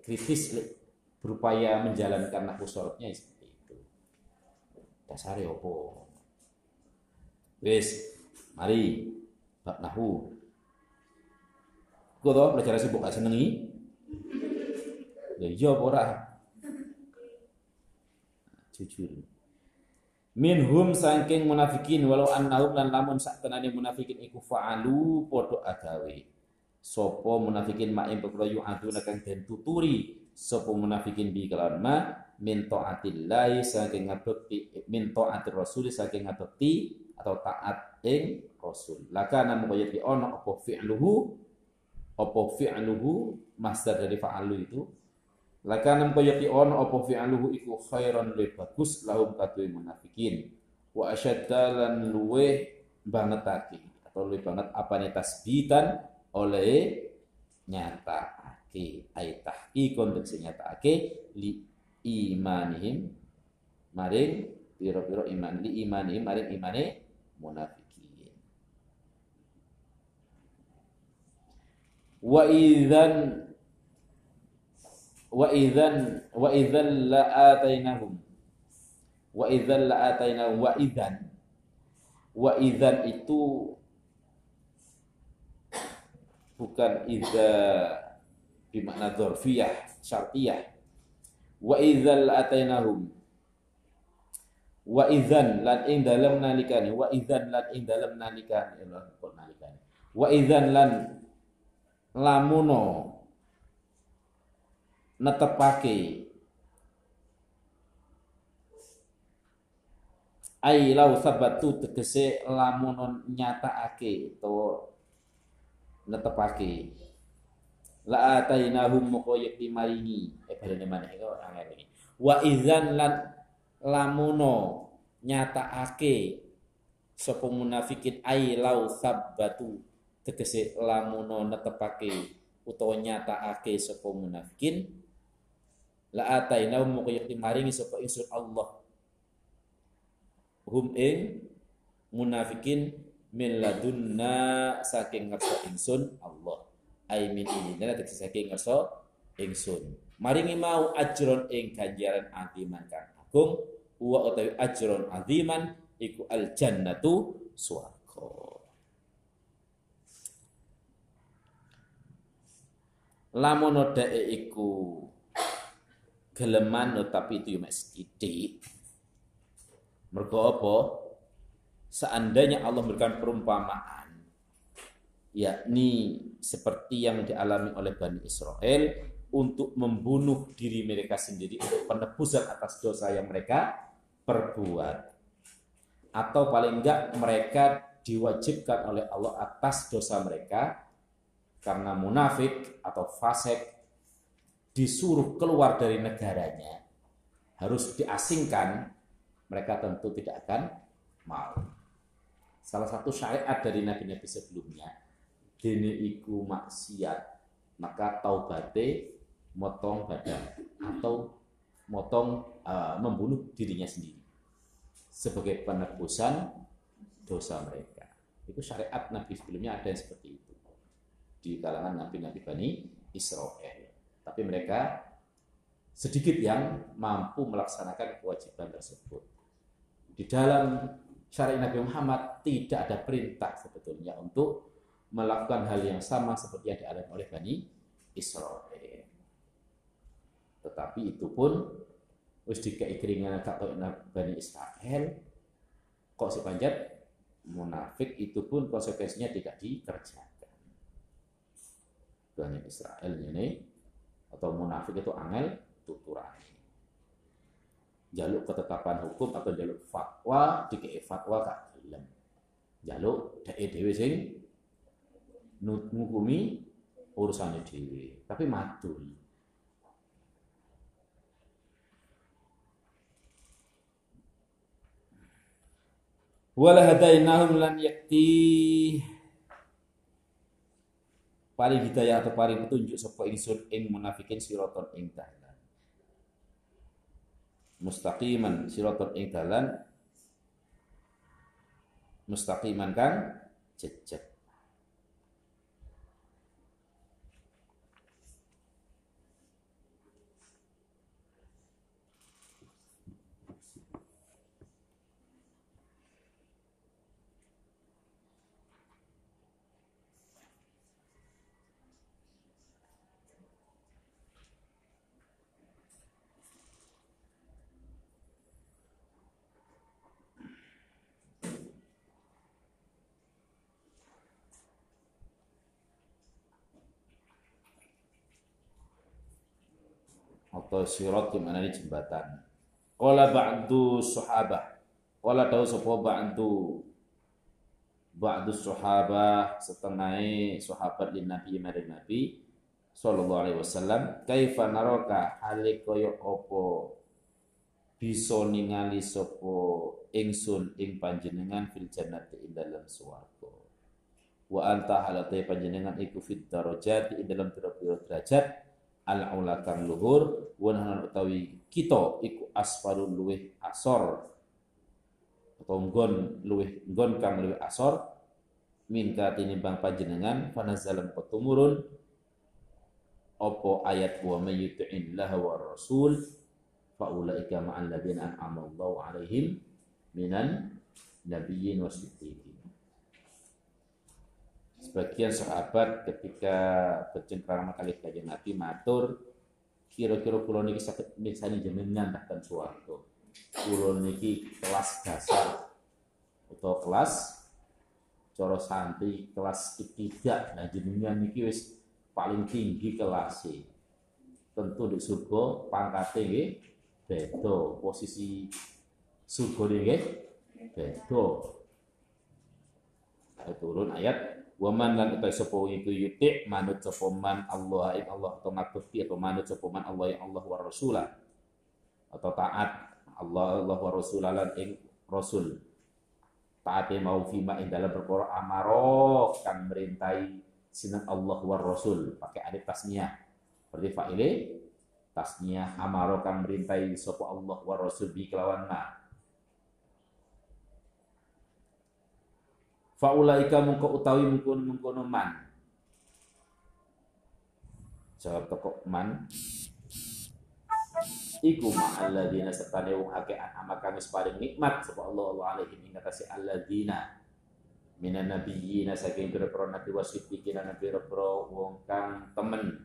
kritis 0.00 0.56
berupaya 1.20 1.84
menjalankan 1.84 2.48
nahwu 2.48 2.64
sorotnya 2.64 3.12
dasare 5.10 5.42
opo 5.42 6.06
wis 7.58 8.14
mari 8.54 9.10
bab 9.66 9.82
nahu 9.82 10.29
kok 12.20 12.32
to 12.36 12.44
belajar 12.52 12.76
sibuk 12.76 13.00
gak 13.00 13.16
senengi? 13.16 13.64
Ya 15.40 15.48
iya 15.48 15.68
apa 15.72 15.82
ora? 15.82 16.04
Jujur. 18.76 19.24
Minhum 20.36 20.92
saking 20.92 21.48
munafikin 21.48 22.04
walau 22.04 22.28
annahum 22.28 22.76
lan 22.76 22.92
lamun 22.92 23.16
sak 23.16 23.40
tenane 23.40 23.72
munafikin 23.72 24.20
iku 24.20 24.38
fa'alu 24.38 25.26
padha 25.26 25.58
agawe 25.64 26.16
sapa 26.80 27.32
munafikin 27.36 27.92
ma 27.92 28.08
ing 28.08 28.24
perkara 28.24 28.48
yu'aduna 28.48 29.00
kang 29.04 29.20
den 29.20 29.44
tuturi? 29.44 30.16
Sapa 30.32 30.72
munafikin 30.72 31.36
bi 31.36 31.48
kelawan 31.48 31.76
ma? 31.80 31.96
Min 32.40 32.72
taatillahi 32.72 33.60
saking 33.60 34.08
ngabekti 34.08 34.88
min 34.88 35.12
taatir 35.12 35.52
rasul 35.52 35.92
saking 35.92 36.24
ngabekti 36.24 36.96
atau 37.20 37.36
taat 37.44 38.00
ing 38.00 38.56
rasul. 38.56 39.04
Laka 39.12 39.44
namu 39.44 39.68
kaya 39.76 40.00
ono 40.00 40.40
apa 40.40 40.52
fi'luhu 40.64 41.12
apa 42.16 42.40
fi'luhu 42.56 43.38
masdar 43.60 44.00
dari 44.00 44.16
fa'alu 44.16 44.54
itu? 44.64 44.80
Laka 45.68 45.92
namu 46.00 46.16
kaya 46.16 46.40
di 46.40 46.48
ono 46.48 46.80
apa 46.80 46.96
fi'luhu 47.04 47.52
iku 47.52 47.76
khairan 47.90 48.32
le 48.32 48.56
bagus 48.56 49.04
lahum 49.04 49.36
kadue 49.36 49.68
munafikin. 49.68 50.48
Wa 50.96 51.12
asyadda 51.12 51.62
lan 51.70 51.94
luwe 52.08 52.80
bangetake 53.04 53.78
atau 54.10 54.26
luwe 54.26 54.42
banget 54.42 54.66
apa 54.74 54.94
nih 54.98 55.10
tasbitan 55.14 55.86
oleh 56.34 57.06
nyata 57.70 58.20
ake 58.42 59.14
ay 59.14 59.42
tahqiqon 59.42 60.18
nyata 60.18 60.78
ake 60.78 60.94
li 61.38 61.62
imanihim 62.02 63.06
maring 63.94 64.50
piro-piro 64.78 65.26
iman 65.26 65.62
li 65.62 65.86
imanihim 65.86 66.22
maring 66.26 66.48
imane 66.54 66.84
munafikin 67.38 67.79
wa 72.20 72.44
idzan 72.44 73.48
wa 75.32 75.48
idzan 75.48 76.20
wa 76.36 76.48
idzan 76.52 76.88
la 77.08 77.22
atainahum. 77.56 78.20
Wa 79.32 79.46
idzan 79.48 79.88
la 79.88 79.96
atainahum 80.14 80.60
wa 80.60 80.72
idzan. 80.76 81.24
Wa 82.36 82.56
idzan 82.60 83.08
itu 83.08 83.72
bukan 86.60 87.08
idza 87.08 87.50
bimakna 88.68 89.16
dzarfiyah 89.16 90.00
syartiyah. 90.04 90.60
Wa 91.60 91.80
idzal 91.80 92.28
atainahum. 92.28 93.08
Wa 94.90 95.06
idzan 95.06 95.62
lan 95.62 95.86
ing 95.86 96.02
dalem 96.02 96.42
nalikane 96.42 96.90
wa 96.90 97.06
idzan 97.14 97.48
lan 97.54 97.70
ing 97.70 97.86
dalem 97.86 98.18
nalikane? 98.18 98.82
Wa 100.10 100.26
idzan 100.34 100.74
lan 100.74 101.19
lamuno. 102.14 102.82
Netepake. 105.20 105.98
Ai 110.60 110.92
lau 110.92 111.16
sabatu 111.16 111.80
tegese 111.80 112.44
lamunon 112.44 113.24
nyataake 113.28 114.40
to 114.40 114.76
netepake. 116.08 116.92
La 118.08 118.40
atainahum 118.40 119.08
moko 119.08 119.36
yakti 119.36 119.68
maringi 119.68 120.32
eh 120.48 120.56
balene 120.56 120.84
maneh 120.88 121.16
kok 121.16 121.40
angel 121.40 121.68
iki. 121.76 121.84
Wa 122.20 122.44
idzan 122.44 122.96
lan 122.96 123.12
lamuno 123.80 124.88
nyatakake 125.24 126.44
sapa 127.16 127.44
munafikin 127.48 128.24
ai 128.24 128.56
lau 128.56 128.88
sabbatu 128.88 129.80
tegese 130.26 130.76
lamuno 130.76 131.44
netepake 131.48 132.36
utawa 132.68 132.96
nyatakake 132.96 133.80
sapa 133.80 134.08
munafikin 134.12 134.88
la 136.12 136.42
atainahum 136.42 137.00
moko 137.00 137.10
yakti 137.14 137.34
maringi 137.38 137.72
sapa 137.72 138.02
ingsun 138.02 138.26
Allah. 138.34 138.68
Hum 140.66 140.94
ing 140.94 141.46
munafikin 142.14 142.94
min 143.34 143.62
ladunna 143.62 144.78
saking 144.82 145.30
ngersa 145.30 145.66
ingsun 145.70 146.18
Allah. 146.22 146.66
Ai 147.10 147.30
min 147.30 147.46
inina 147.46 147.94
tegese 147.94 148.18
saking 148.18 148.50
ngersa 148.50 149.00
ingsun 149.40 150.10
maringi 150.20 150.54
mau 150.54 150.92
ajron 150.92 151.48
ing 151.48 151.72
ganjaran 151.72 152.28
adiman 152.36 152.84
kang 152.92 153.08
agung 153.16 153.56
wa 153.96 154.28
utawi 154.28 154.52
ajron 154.60 155.08
adiman 155.08 155.72
iku 155.96 156.28
al 156.28 156.52
jannatu 156.52 157.40
swarga 157.56 158.59
lamun 163.36 163.94
dheke 163.94 164.22
iku 164.42 165.00
geleman 166.34 166.98
tapi 167.12 167.44
itu 167.44 167.56
yo 167.56 167.58
mek 167.60 167.74
sithik. 167.74 168.64
Mergo 170.10 170.38
apa? 170.42 170.76
Seandainya 171.90 172.66
Allah 172.66 172.82
memberikan 172.82 173.22
perumpamaan 173.22 174.10
yakni 175.30 176.18
seperti 176.42 177.06
yang 177.06 177.22
dialami 177.22 177.70
oleh 177.78 177.94
Bani 177.94 178.18
Israel 178.26 178.82
untuk 179.30 179.78
membunuh 179.78 180.50
diri 180.58 180.82
mereka 180.82 181.14
sendiri 181.14 181.62
untuk 181.62 181.86
penebusan 181.86 182.50
atas 182.50 182.82
dosa 182.82 183.14
yang 183.14 183.30
mereka 183.30 183.78
perbuat. 184.26 184.98
Atau 186.10 186.50
paling 186.50 186.82
enggak 186.82 187.14
mereka 187.14 187.64
diwajibkan 188.02 188.90
oleh 188.90 189.06
Allah 189.06 189.38
atas 189.46 189.86
dosa 189.86 190.18
mereka 190.26 190.89
karena 191.60 191.92
munafik 191.92 192.80
atau 192.80 193.08
fasik 193.08 193.60
disuruh 194.72 195.36
keluar 195.36 195.76
dari 195.76 196.00
negaranya 196.00 196.80
harus 197.60 197.94
diasingkan 197.96 198.88
mereka 199.50 199.82
tentu 199.82 200.08
tidak 200.16 200.46
akan 200.46 200.72
mau 201.28 201.52
salah 202.64 202.88
satu 202.88 203.12
syariat 203.12 203.60
dari 203.60 203.84
nabi-nabi 203.84 204.24
sebelumnya 204.24 204.88
dene 205.60 205.92
iku 205.92 206.48
maksiat 206.48 207.18
maka 207.80 208.20
taubate 208.24 209.20
motong 209.56 210.06
badan 210.06 210.40
atau 210.80 211.34
motong 211.90 212.60
uh, 212.62 212.96
membunuh 213.02 213.50
dirinya 213.58 213.88
sendiri 213.88 214.20
sebagai 215.10 215.66
penebusan 215.66 216.54
dosa 217.26 217.66
mereka. 217.66 218.06
Itu 218.46 218.62
syariat 218.62 219.10
Nabi 219.10 219.34
sebelumnya 219.34 219.78
ada 219.78 219.90
yang 219.90 219.98
seperti 219.98 220.29
di 221.40 221.58
kalangan 221.58 221.96
nabi-nabi 221.96 222.40
Bani 222.44 222.68
Israel. 223.16 223.80
Tapi 224.20 224.40
mereka 224.44 225.10
sedikit 225.90 226.36
yang 226.38 226.94
mampu 226.96 227.44
melaksanakan 227.48 228.20
kewajiban 228.20 228.70
tersebut. 228.72 229.24
Di 230.14 230.28
dalam 230.28 230.84
syariat 231.32 231.60
Nabi 231.64 231.78
Muhammad 231.80 232.44
tidak 232.44 232.88
ada 232.88 232.96
perintah 233.00 233.56
sebetulnya 233.56 234.16
untuk 234.20 234.68
melakukan 235.10 235.66
hal 235.66 235.80
yang 235.82 236.02
sama 236.04 236.38
seperti 236.38 236.70
yang 236.70 236.78
dialami 236.78 237.10
oleh 237.10 237.26
Bani 237.26 237.54
Israel. 238.14 239.02
Tetapi 240.60 241.00
itu 241.16 241.26
pun 241.32 241.66
wis 242.46 242.60
dikai 242.60 243.00
keringan 243.00 243.40
kata 243.42 243.74
Bani 244.12 244.34
Israel 244.36 245.02
kok 246.14 246.30
sepanjat 246.30 246.74
munafik 247.48 248.16
itu 248.20 248.44
pun 248.44 248.68
konsekuensinya 248.68 249.32
tidak 249.32 249.56
dikerjakan. 249.56 250.29
Bani 252.40 252.64
Israel 252.64 253.12
ini 253.20 253.60
atau 254.32 254.56
munafik 254.56 254.96
itu 254.96 255.12
angel 255.12 255.60
tuturan. 255.84 256.32
Jaluk 258.10 258.48
ketetapan 258.48 259.06
hukum 259.06 259.36
atau 259.36 259.52
jaluk 259.52 259.84
fatwa 259.86 260.66
dikei 260.72 261.04
fatwa 261.04 261.44
gak 261.44 261.76
gelem. 261.76 262.02
Jaluk 262.82 263.44
dhewe 263.44 263.68
dhewe 263.68 263.92
sing 263.92 264.40
ngukumi 265.60 266.64
urusannya 267.20 267.60
dewi 267.68 268.16
tapi 268.24 268.48
madul 268.48 268.96
wala 276.56 276.80
hadainahum 276.88 277.60
lan 277.60 277.76
yakti 277.76 278.24
paling 281.60 281.92
hidayah 281.92 282.24
atau 282.24 282.32
paling 282.32 282.64
petunjuk 282.64 282.96
sapa 282.96 283.28
ingsun 283.28 283.68
ing 283.68 283.92
munafikin 283.92 284.40
siraton 284.40 284.88
ing 284.96 285.12
dalan. 285.12 285.56
Mustaqiman 287.84 288.72
siraton 288.72 289.12
ing 289.12 289.28
dalan. 289.28 289.76
Mustaqiman 292.24 292.96
kan 292.96 293.44
jejak 293.76 294.29
atau 330.70 330.86
sirat 330.86 331.34
di 331.34 331.42
mana 331.42 331.66
jembatan. 331.66 332.46
Qala 332.94 333.34
ba'du 333.34 333.98
sahabah. 333.98 334.78
Qala 335.18 335.50
tahu 335.50 335.66
sapa 335.66 335.98
ba'du? 335.98 336.78
Ba'du 338.14 338.54
sahabah 338.54 339.58
setengah 339.58 340.22
sahabat 340.62 341.10
di 341.10 341.26
Nabi 341.26 341.58
mari 341.58 341.90
Nabi 341.90 342.20
sallallahu 342.94 343.42
alaihi 343.42 343.58
wasallam 343.58 344.22
kaifa 344.22 344.70
naraka? 344.70 345.42
Hale 345.42 345.82
kaya 345.82 346.14
apa? 346.22 346.94
Bisa 347.98 348.46
ningali 348.46 349.02
sapa 349.02 349.90
ingsun 350.14 350.78
ing 350.78 351.02
panjenengan 351.02 351.66
fil 351.66 351.90
jannati 351.90 352.46
ing 352.46 352.54
dalam 352.54 352.86
swarga? 352.86 353.50
Wa 354.46 354.70
anta 354.70 355.02
halate 355.02 355.42
panjenengan 355.42 355.98
iku 355.98 356.22
fit 356.22 356.46
darajat 356.46 357.18
ing 357.18 357.26
dalam 357.26 357.50
derajat 357.50 358.69
al 359.08 359.20
ula 359.38 359.64
kang 359.64 359.88
luhur 359.88 360.52
wa 360.60 361.04
utawi 361.06 361.64
kita 361.72 362.20
iku 362.20 362.52
asfarul 362.52 363.08
luweh 363.08 363.56
asor 363.64 364.28
atau 365.60 365.76
nggon 365.80 366.42
luweh 366.44 366.84
nggon 366.90 367.22
kang 367.22 367.40
luweh 367.40 367.58
asor 367.62 368.02
min 368.90 369.14
ka 369.14 369.38
tinimbang 369.38 369.78
panjenengan 369.78 370.50
fanazalam 370.50 371.14
tumurun 371.30 371.78
opo 373.40 373.86
ayat 373.86 374.20
wa 374.20 374.36
may 374.42 374.58
yuti'illah 374.58 375.30
wa 375.38 375.56
rasul 375.56 376.18
fa 377.00 377.08
ulaika 377.08 377.62
ma'al 377.62 377.88
ladzina 377.88 378.34
an'ama 378.34 378.68
Allahu 378.68 379.00
'alaihim 379.00 379.56
minan 380.12 380.76
nabiyyin 381.24 381.80
wasiddiqin. 381.80 382.49
Sebagian 384.80 385.28
sahabat 385.28 386.08
ketika 386.08 386.56
bercengkrama 387.12 387.76
kali 387.76 388.00
kajian 388.00 388.32
Nabi 388.32 388.56
matur 388.56 389.20
kira-kira 389.92 390.40
kula 390.40 390.64
niki 390.64 390.80
saged 390.80 391.20
mirsani 391.20 391.60
jenengan 391.60 392.08
tahtan 392.16 392.40
swarga. 392.40 392.96
Kula 393.52 394.00
niki 394.00 394.48
kelas 394.56 395.04
dasar 395.04 395.68
atau 396.48 396.80
kelas 396.80 397.44
coro 398.32 398.56
santri 398.56 399.28
kelas 399.36 399.76
ketiga. 399.76 400.56
Nah 400.56 400.72
jenengan 400.72 401.20
niki 401.20 401.44
wis 401.44 401.76
paling 402.16 402.48
tinggi 402.48 402.96
kelas 402.96 403.52
tentu 404.56 404.82
di 404.88 404.96
surga 404.96 405.68
pangkatnya 405.68 406.24
nggih 406.24 406.48
beda. 407.04 407.84
Posisi 407.84 408.48
surga 409.28 409.62
nggih 409.68 410.02
beda. 410.72 411.24
Ayat 413.40 413.56
turun 413.60 413.92
ayat 413.92 414.39
Waman 414.60 414.92
lan 414.92 415.08
utai 415.16 415.32
sapa 415.32 415.56
iku 415.72 415.88
yuti 415.88 416.44
manut 416.44 416.84
sapa 416.84 417.08
man 417.08 417.48
Allah 417.48 417.96
ing 417.96 418.06
Allah 418.12 418.36
atau 418.36 418.52
ngabekti 418.52 419.08
atau 419.08 419.16
manut 419.16 419.48
sapa 419.48 419.64
man 419.72 419.88
Allah 419.88 420.12
ing 420.12 420.20
Allah 420.20 420.42
wa 420.44 420.58
rasulah. 420.60 421.08
Atau 422.12 422.30
taat 422.36 422.70
Allah 423.16 423.64
Allah 423.64 423.78
wa 423.80 423.90
rasulah 423.90 424.30
lan 424.36 424.52
ing 424.60 424.76
rasul. 425.08 425.56
Taate 426.60 427.00
mau 427.00 427.24
fima 427.24 427.56
ing 427.56 427.72
dalam 427.72 427.88
perkara 427.88 428.36
amaro 428.36 429.32
kang 429.40 429.64
merintai 429.72 430.50
sinan 430.70 431.02
Allah 431.10 431.38
war 431.42 431.60
Rasul 431.60 432.14
pakai 432.16 432.46
alif 432.46 432.62
tasniyah 432.62 433.10
berarti 433.74 433.90
fa'ile 433.90 434.28
tasniyah 435.10 435.74
amaro 435.82 436.22
kang 436.22 436.46
merintai 436.46 436.94
sapa 436.94 437.26
Allah 437.26 437.58
war 437.66 437.82
Rasul 437.82 438.14
bi 438.14 438.30
kelawan 438.30 438.70
ma 438.70 438.99
faulaika 443.00 443.64
mungko 443.64 443.96
utawi 443.96 444.28
mungkon 444.28 444.60
mungkono 444.68 445.00
man. 445.00 445.48
Jawab 448.20 448.52
teko 448.52 448.84
man. 448.84 449.24
Iku 451.40 451.72
ma'alladzina 451.72 452.52
sertane 452.52 452.92
wong 452.92 453.08
akeh 453.16 453.32
an'ama 453.32 453.80
kami 453.80 454.04
paring 454.04 454.36
nikmat 454.36 454.84
sapa 454.84 455.08
Allah 455.08 455.32
Allah 455.32 455.46
alaihim 455.56 455.88
ing 455.88 455.96
atase 455.96 456.28
alladzina. 456.28 457.16
Minan 458.04 458.28
nabiyina 458.28 458.92
saking 458.92 459.32
pira-pira 459.32 459.72
nabi 459.72 459.88
wasiddiqin 459.96 460.60
lan 460.60 460.76
pira-pira 460.76 461.48
wong 461.48 461.80
kang 461.88 462.28
temen. 462.36 462.84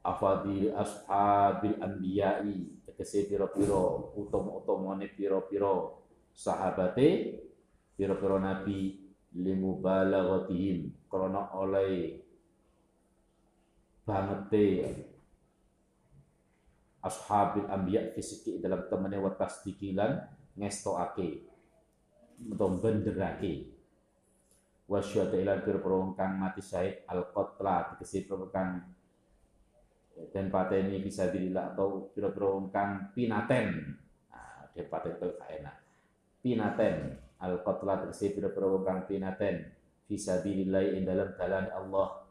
Afadil 0.00 0.72
ashabil 0.72 1.76
anbiya'i 1.76 2.80
tegese 2.88 3.28
pira-pira 3.28 4.16
utama-utamane 4.16 5.12
pira-pira 5.12 6.03
sahabate 6.34 7.38
pira-pira 7.94 8.42
nabi 8.42 8.98
limubalaghatihim 9.34 10.90
krana 11.06 11.54
oleh 11.54 12.18
bangete 14.02 14.66
ashabil 17.00 17.70
anbiya 17.70 18.10
fisiki 18.12 18.58
dalam 18.58 18.90
temene 18.90 19.16
wa 19.22 19.30
tasdiqilan 19.30 20.26
ngestokake 20.58 21.46
utawa 22.50 22.82
benderake 22.82 23.70
wa 24.90 24.98
syuhada 24.98 25.38
ila 25.38 25.62
pir 25.62 25.78
kang 26.18 26.32
mati 26.36 26.60
syahid 26.60 27.06
al 27.06 27.30
qatla 27.30 27.94
tegese 27.94 28.26
kang 28.50 28.82
dan 30.30 30.46
pateni 30.46 31.02
bisa 31.02 31.26
dililah 31.26 31.74
atau 31.74 32.06
pira-pira 32.14 32.70
pinaten. 33.10 33.66
Nah 34.30 34.70
dia 34.70 34.86
paten 34.86 35.18
enak 35.18 35.83
pinaten. 36.44 37.16
Al 37.40 37.64
qatla 37.64 38.04
tegese 38.04 38.36
pira-pira 38.36 38.68
kang 38.84 39.08
pinaten. 39.08 39.64
Bisa 40.04 40.44
dililah 40.44 40.84
ing 40.92 41.08
dalam 41.08 41.32
dalan 41.40 41.72
Allah. 41.72 42.28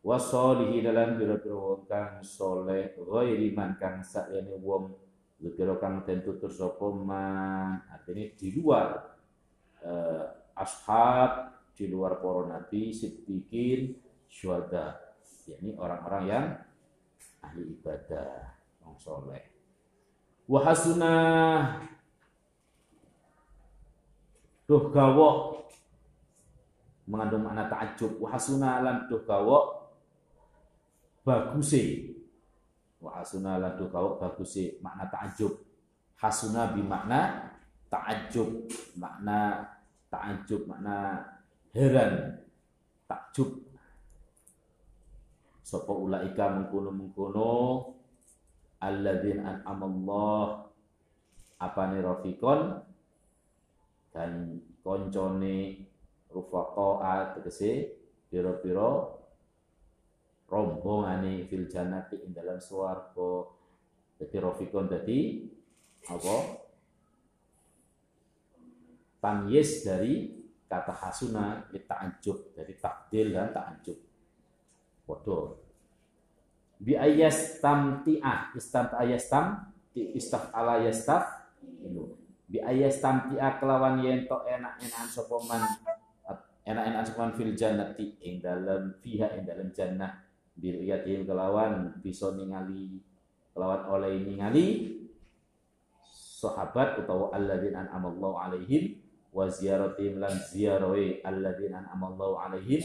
Wasolihi 0.00 0.80
dalam 0.80 1.20
pira-pira 1.20 1.84
kang 1.84 2.24
soleh 2.24 2.96
ghairi 2.96 3.52
man 3.52 3.76
kang 3.76 4.00
sakjane 4.00 4.56
wong. 4.56 4.96
Lukiro 5.44 5.76
kang 5.76 6.00
den 6.08 6.24
tutur 6.24 6.48
man? 7.04 7.84
Artinya 7.92 8.24
di 8.32 8.48
luar 8.56 8.88
eh, 9.84 10.24
ashab 10.56 11.52
di 11.76 11.90
luar 11.90 12.22
para 12.22 12.48
nabi 12.48 12.94
siddiqin 12.94 14.00
syuhada. 14.30 15.12
Yakni 15.50 15.74
orang-orang 15.74 16.24
yang 16.30 16.46
ahli 17.42 17.74
ibadah 17.74 18.54
orang 18.86 18.98
soleh. 19.02 19.42
Wahasuna 20.46 21.14
duh 24.68 24.90
gawa 24.90 25.58
mengandung 27.08 27.44
makna 27.46 27.66
takjub. 27.66 28.18
Wahasuna 28.22 28.82
lan 28.82 28.96
duh 29.10 29.22
bagusi 31.22 32.12
wa 33.02 33.18
hasuna 33.18 33.58
lan 33.58 33.74
kau 33.90 34.18
bagus 34.22 34.54
sih 34.54 34.78
makna 34.78 35.10
ta'ajub 35.10 35.58
hasuna 36.22 36.70
bi 36.70 36.86
makna 36.86 37.50
ta'ajub 37.90 38.70
makna 38.94 39.66
ta'ajub 40.06 40.70
makna 40.70 41.26
heran. 41.74 42.38
Takjub. 43.10 43.60
Sapa 45.66 45.92
ulaika 45.92 46.48
mengkono-mengkono. 46.52 47.50
Alladzin 48.82 49.42
an'amallah. 49.42 50.68
Apane 51.60 52.02
rafiqon 52.02 52.82
dan 54.12 54.60
koncone 54.84 55.88
rufaqa 56.28 57.36
tegese 57.36 57.96
pira-pira 58.28 59.08
rombongane 60.48 61.48
fil 61.48 61.64
jannati 61.64 62.20
ing 62.20 62.36
dalam 62.36 62.60
swarga. 62.60 63.48
Dadi 64.20 64.36
rafiqon 64.38 64.86
dadi 64.86 65.20
apa? 66.06 66.36
Tamyiz 69.18 69.82
dari 69.82 70.42
kata 70.72 70.92
hasuna 70.96 71.68
ta'ajub 71.68 72.56
dari 72.56 72.72
takdil 72.80 73.36
dan 73.36 73.52
ta'ajub 73.52 73.98
padha 75.04 75.52
bi 76.80 76.96
ayas 76.96 77.60
tamti'ah 77.60 78.56
istam 78.56 78.88
ayas 78.96 79.28
tam 79.28 79.68
istaf 79.92 80.48
ala 80.56 80.80
yastaf 80.80 81.52
bi 82.52 82.60
ayas 82.60 83.00
tamti'ah 83.00 83.56
kelawan 83.56 84.04
yen 84.04 84.28
to 84.28 84.36
enak-enakan 84.44 85.08
sapa 85.08 85.36
man? 85.48 85.64
Enak-enakan 86.68 87.06
sapa 87.08 87.32
fil 87.32 87.56
jannati 87.56 88.20
ing 88.20 88.44
dalam 88.44 88.92
fiha 89.00 89.32
ing 89.40 89.48
dalam 89.48 89.72
jannah. 89.72 90.20
Biriyatihim 90.52 91.24
kelawan 91.24 91.96
bisa 92.04 92.36
ningali 92.36 93.00
kelawan 93.56 93.88
oleh 93.88 94.20
ningali 94.20 95.00
sahabat 96.12 97.00
utawa 97.00 97.32
alladzina 97.32 97.88
an'amallahu 97.88 98.36
alaihim 98.36 99.00
wa 99.32 99.48
ziyaratihim 99.48 100.20
lan 100.20 100.36
ziarahi 100.36 101.24
alladzina 101.24 101.88
an'amallahu 101.88 102.36
alaihim 102.36 102.84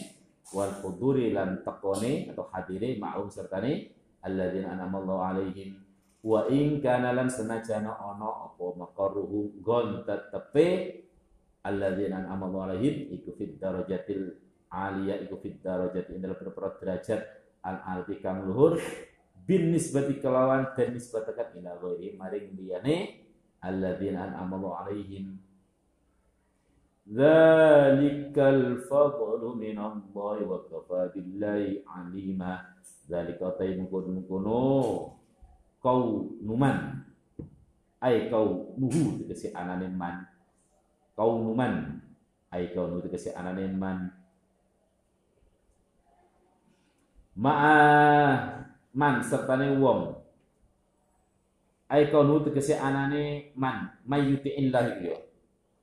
wal 0.55 0.71
huduri 0.79 1.35
lan 1.35 1.59
tekone 1.59 2.31
atau 2.31 2.47
hadire 2.55 2.95
ma'um 2.95 3.27
sertane 3.27 3.91
alladzina 4.23 4.79
an'amallahu 4.79 5.19
alaihim 5.19 5.75
wa 6.27 6.43
in 6.51 6.83
kana 6.83 7.15
lan 7.15 7.31
senajana 7.31 7.95
ana 7.95 8.51
apa 8.51 8.65
maqarruhu 8.75 9.63
gon 9.63 10.03
tetepe 10.03 10.67
alladzina 11.63 12.19
an'amallahu 12.19 12.67
alaihim 12.67 13.15
iku 13.15 13.31
fid 13.31 13.55
darajatil 13.55 14.35
aliyah 14.67 15.23
iku 15.23 15.39
fid 15.39 15.63
darajati 15.63 16.19
indal 16.19 16.35
derajat 16.35 17.23
al 17.63 17.79
alti 17.87 18.19
kang 18.19 18.43
luhur 18.43 18.75
bin 19.47 19.71
nisbati 19.71 20.19
kelawan 20.19 20.75
dan 20.75 20.91
nisbatakan 20.91 21.55
ila 21.63 21.79
ghairi 21.79 22.19
maring 22.19 22.51
liyane 22.59 23.23
alladzina 23.63 24.27
an'amallahu 24.27 24.75
alaihim. 24.83 25.39
Zalikal 27.07 28.83
fadlu 28.83 29.55
min 29.55 29.79
Allah 29.79 30.43
wa 30.43 30.59
kafa 30.67 31.15
billahi 31.15 31.87
alima. 31.87 32.75
Zalika 33.07 33.55
tay 33.55 33.79
mungkun 33.79 34.19
mungkuno 34.19 35.15
kau 35.87 36.35
numan. 36.43 36.99
Ai 38.03 38.27
kau 38.27 38.75
nuhu 38.75 39.23
tegese 39.23 39.55
anane 39.55 39.87
man. 39.87 40.27
Kau 41.15 41.39
numan. 41.39 42.03
Ai 42.51 42.75
kau 42.75 42.91
nuhu 42.91 43.07
tegese 43.07 43.31
anane 43.31 43.71
man. 43.71 44.11
Ma'a 47.39 47.77
man 48.91 49.23
sertane 49.23 49.79
wong. 49.79 50.19
Ai 51.87 52.11
kau 52.11 52.27
nuhu 52.27 52.51
tegese 52.51 52.75
anane 52.75 53.55
man. 53.55 53.95
Mayyuti 54.03 54.59
illahi 54.59 55.07
yo 55.07 55.15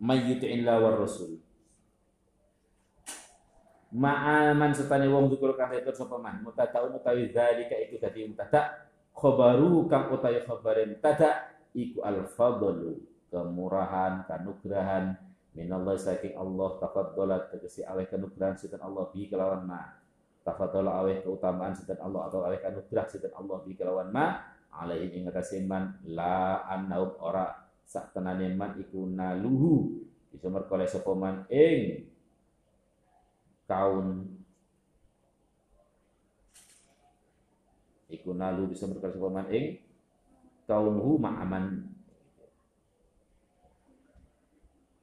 mayyuti'illah 0.05 0.77
war 0.85 1.01
rasul 1.01 1.39
ma'aman 3.95 4.75
setane 4.75 5.07
wong 5.07 5.31
dukur 5.31 5.55
kang 5.55 5.71
itu 5.71 5.95
sapa 5.95 6.19
man 6.19 6.43
mutataun 6.43 6.99
utawi 6.99 7.31
zalika 7.31 7.79
iku 7.79 8.03
dadi 8.03 8.27
mutada 8.27 8.91
khabaru 9.15 9.87
kang 9.87 10.11
utawi 10.11 10.43
khabaren 10.43 10.99
tada 10.99 11.55
iku 11.73 12.03
al 12.03 12.27
fadlu 12.27 13.01
kemurahan 13.35 14.23
kanugrahan. 14.31 15.19
Minallah 15.55 15.95
saking 15.95 16.35
Allah 16.35 16.83
tafaddalat 16.83 17.51
tegesi 17.55 17.87
aweh 17.87 18.11
kanugrahan 18.11 18.59
sinten 18.59 18.83
Allah 18.83 19.07
bi 19.15 19.31
kelawan 19.31 19.63
ma. 19.67 19.87
Tafaddala 20.43 20.99
aweh 21.03 21.23
keutamaan 21.23 21.75
sinten 21.75 21.99
Allah 22.03 22.27
atau 22.27 22.43
aweh 22.43 22.59
kanugrah 22.59 23.07
sinten 23.07 23.31
Allah 23.35 23.63
bi 23.63 23.79
kelawan 23.79 24.11
ma. 24.11 24.55
Alaihi 24.75 25.23
ing 25.23 25.31
man 25.71 26.03
la 26.11 26.67
annaum 26.67 27.15
ora 27.23 27.55
sak 27.87 28.11
tenane 28.11 28.51
man 28.51 28.75
iku 28.83 29.07
naluhu. 29.07 30.03
Bisa 30.35 30.51
merkoleh 30.51 30.91
sapa 30.91 31.15
man 31.15 31.47
ing 31.47 32.11
kaun 33.71 34.34
iku 38.09 38.37
nalu 38.37 38.73
bisa 38.73 38.85
merkoleh 38.89 39.15
sapa 39.17 39.29
man 39.31 39.47
ing 39.53 39.81
kaunhu 40.69 41.21
ma'aman. 41.21 41.93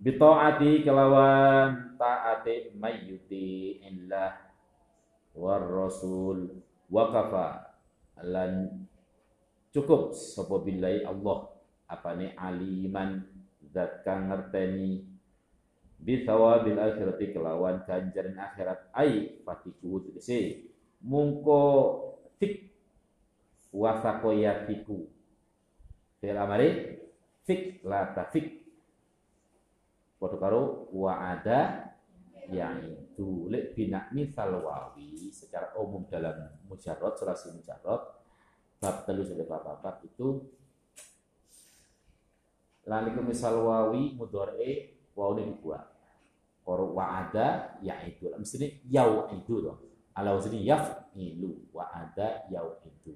Bitaati 0.01 0.81
kelawan 0.81 1.93
taati 2.01 2.73
mayyuti 2.73 3.77
illah 3.85 4.33
war 5.37 5.61
rasul 5.61 6.65
waqafa. 6.89 7.77
Lan 8.25 8.85
cukup 9.69 10.17
sapa 10.17 10.57
billahi 10.61 11.05
Allah 11.05 11.53
apa 11.85 12.09
nih 12.17 12.33
aliman 12.33 13.21
zat 13.69 14.01
kang 14.01 14.33
ngerteni. 14.33 15.05
Bi 16.01 16.25
thawabil 16.25 16.81
akhirati 16.81 17.29
kelawan 17.29 17.85
ganjaran 17.85 18.33
akhirat. 18.41 18.89
Ai 18.97 19.37
fatiku 19.45 20.01
tegese. 20.01 20.65
Mungko 21.05 21.61
tik 22.41 22.70
wasako 23.71 24.35
yatiku 24.35 25.07
fil 26.19 26.37
amari 26.37 26.99
fik 27.47 27.83
la 27.87 28.11
tafik 28.11 28.67
padha 30.19 30.37
karo 30.37 30.91
wa 30.93 31.33
ada 31.33 31.89
yang 32.51 32.83
itu 32.83 33.47
lek 33.47 33.73
misal 34.11 34.59
wawi 34.61 35.31
secara 35.31 35.71
umum 35.79 36.03
dalam 36.05 36.35
mujarrad 36.67 37.15
surasi 37.15 37.55
mujarrad 37.55 38.01
bab 38.77 38.95
telu 39.07 39.23
sampai 39.23 39.47
bab 39.47 39.97
itu 40.03 40.45
Laliku 42.89 43.21
misal 43.21 43.61
wawi 43.61 44.17
mudhari 44.17 44.97
wawu 45.13 45.37
ini 45.37 45.53
dua. 45.61 45.85
Koro 46.65 46.93
wa'ada 46.97 47.77
itu. 47.81 48.29
Mesti 48.29 48.85
yau 48.89 49.29
itu 49.33 49.61
dong. 49.61 49.79
Ala 50.17 50.33
wazni 50.33 50.65
yaf'ilu 50.65 51.69
wa'ada 51.73 52.49
yau 52.49 52.81
itu. 52.85 53.13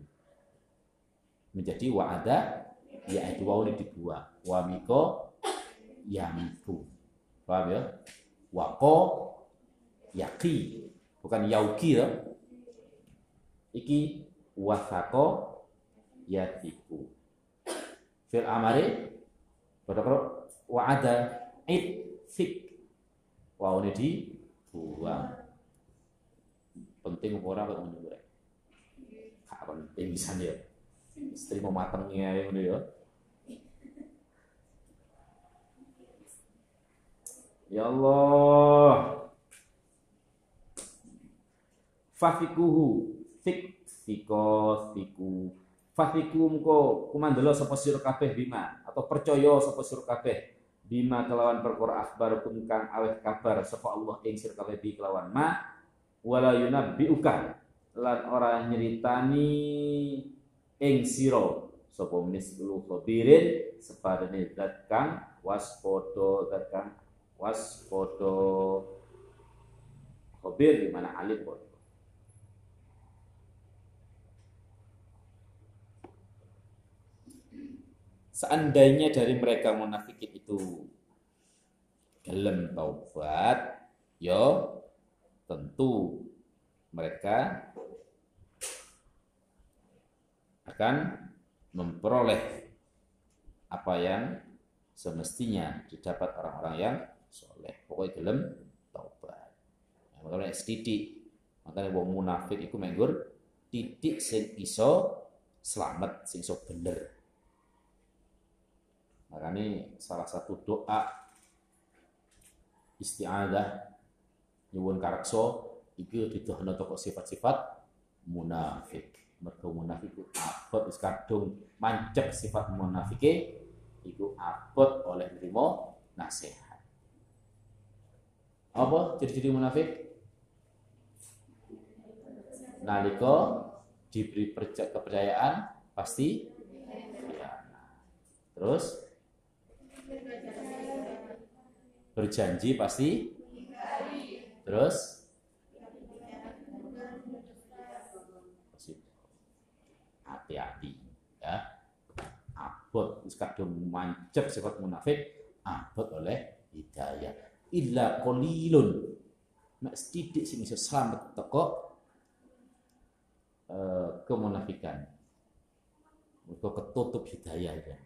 Menjadi 1.56 1.88
wa'ada 1.88 2.68
itu 3.08 3.44
wawu 3.48 3.64
ini 3.70 3.86
dua. 3.96 4.28
Wa 4.44 4.68
miko 4.68 5.32
yamiku. 6.04 6.84
Paham 7.48 7.72
ya? 7.72 7.82
Wako 8.52 8.96
yaki. 10.12 10.86
Bukan 11.24 11.48
yauki 11.48 11.98
ya. 11.98 12.06
Iki 13.72 14.28
wasako 14.60 15.56
yatiku. 16.28 17.08
Fil 18.28 18.46
amari 18.46 19.16
Padahal 19.86 20.50
wa 20.66 20.82
ada 20.82 21.46
it 21.70 22.02
fik. 22.34 22.74
Wow 23.62 23.86
ini 23.86 23.92
di 23.94 24.10
buang. 24.74 25.30
Penting 27.06 27.38
orang 27.38 27.70
kok 27.70 27.78
ngono 27.86 28.10
rek. 28.10 28.22
Gak 29.46 29.62
penting 29.70 30.08
bisa 30.18 30.34
ya. 30.42 30.58
Istri 31.16 31.64
mau 31.64 31.72
matengnya 31.72 32.36
ya 32.36 32.42
ngono 32.48 32.62
ya. 32.62 32.78
Ya 37.72 37.84
Allah. 37.88 39.24
Fafikuhu 42.16 43.16
fik 43.44 43.84
fiko 44.08 44.48
fiku 44.96 45.52
Fatiku 45.96 46.52
muko 46.52 47.08
kumandelo 47.16 47.56
sapa 47.56 47.80
sira 47.80 48.04
kabeh 48.04 48.36
bima 48.36 48.84
atau 48.84 49.08
percaya 49.08 49.64
sapa 49.64 49.80
sira 49.80 50.04
kabeh 50.04 50.52
bima 50.84 51.24
kelawan 51.24 51.64
perkara 51.64 52.04
akhbar 52.04 52.44
kang 52.44 52.92
aweh 52.92 53.16
kabar 53.24 53.64
sapa 53.64 53.96
Allah 53.96 54.20
ing 54.28 54.36
sira 54.36 54.60
kabeh 54.60 54.76
bi 54.76 55.00
kelawan 55.00 55.32
ma 55.32 55.56
wala 56.20 56.52
yunabbiuka 56.52 57.36
lan 57.96 58.20
ora 58.28 58.68
nyeritani 58.68 59.48
ing 60.80 61.06
sira. 61.06 61.66
Sapa 61.96 62.20
mislu 62.20 62.84
khabirin 62.92 63.80
sepadane 63.80 64.52
zat 64.52 64.84
kang 64.92 65.24
waspada 65.40 66.52
zat 66.52 66.68
kang 66.68 66.92
waspada 67.40 68.84
khabir 70.44 70.84
di 70.84 70.88
mana 70.92 71.16
alim 71.16 71.40
Seandainya 78.36 79.16
dari 79.16 79.40
mereka 79.40 79.72
munafikin 79.72 80.36
itu 80.36 80.84
gelem 82.20 82.76
taubat, 82.76 83.80
yo 84.20 84.76
tentu 85.48 86.20
mereka 86.92 87.72
akan 90.66 90.96
memperoleh 91.76 92.42
apa 93.70 93.94
yang 94.00 94.24
semestinya 94.96 95.84
didapat 95.90 96.34
orang-orang 96.40 96.76
yang 96.80 96.96
soleh. 97.28 97.76
Pokoknya 97.86 98.12
gelem 98.16 98.40
taubat. 98.96 99.52
Ya, 100.14 100.18
makanya 100.24 100.56
setitik. 100.56 101.26
Makanya 101.66 101.90
wong 101.92 102.22
munafik 102.22 102.62
itu 102.62 102.78
menggur 102.78 103.36
titik 103.76 104.24
sing 104.24 104.56
iso 104.56 105.26
selamat 105.66 106.30
sing 106.30 106.46
iso 106.46 106.62
bener 106.62 107.10
makanya 109.34 109.90
salah 109.98 110.24
satu 110.24 110.62
doa 110.62 111.12
isti'adah 113.02 113.68
nyuwun 114.72 115.02
karakso 115.02 115.76
iki 115.98 116.32
didohno 116.32 116.78
toko 116.78 116.96
sifat-sifat 116.96 117.82
munafik 118.30 119.25
mergo 119.46 119.70
munafik 119.70 120.10
itu 120.10 120.26
abot 120.34 120.90
wis 120.90 120.98
kadung 120.98 121.54
mancep 121.78 122.34
sifat 122.34 122.74
munafike 122.74 123.62
iku 124.02 124.34
abot 124.34 125.06
oleh 125.06 125.30
nerima 125.38 125.94
nasihat. 126.18 126.82
Apa 128.74 129.22
jadi-jadi 129.22 129.54
munafik? 129.54 129.88
Nalika 132.82 133.66
diberi 134.10 134.50
kepercayaan 134.54 135.54
pasti 135.94 136.50
terus? 138.58 139.06
Berjanji 142.16 142.80
pasti 142.80 143.36
terus 144.66 145.26
hati-hati 150.46 150.94
ya. 151.42 151.58
Abot 152.96 153.28
kadung 153.28 153.92
mancep 153.92 154.48
sifat 154.48 154.80
munafik 154.80 155.20
abot 155.68 156.16
oleh 156.16 156.72
hidayah. 156.72 157.36
Illa 157.76 158.24
qalilun. 158.24 159.04
Nek 159.84 160.00
sedidik 160.00 160.48
sing 160.48 160.64
iso 160.64 160.80
selamat 160.80 161.36
teko 161.36 161.64
eh, 163.68 164.24
kemunafikan. 164.24 164.96
Itu 166.48 166.72
ketutup 166.72 167.28
hidayahnya. 167.36 168.00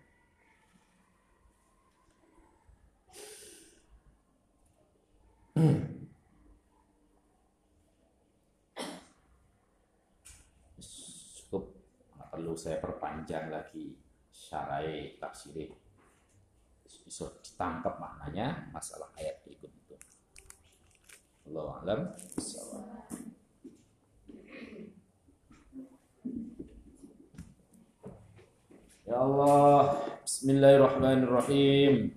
Cukup 11.38 11.78
nggak 12.18 12.30
perlu 12.34 12.58
saya 12.58 12.82
perpanjang 12.82 13.54
lagi 13.54 14.09
syarai 14.50 15.14
tafsir 15.22 15.70
bisa 16.90 17.30
ditangkap 17.46 18.02
maknanya 18.02 18.66
masalah 18.74 19.14
ayat 19.14 19.38
berikut 19.46 19.70
itu. 19.70 19.94
Allah 21.54 21.74
alam. 21.86 22.02
Ya 29.10 29.18
Allah, 29.18 30.06
Bismillahirrahmanirrahim. 30.26 32.14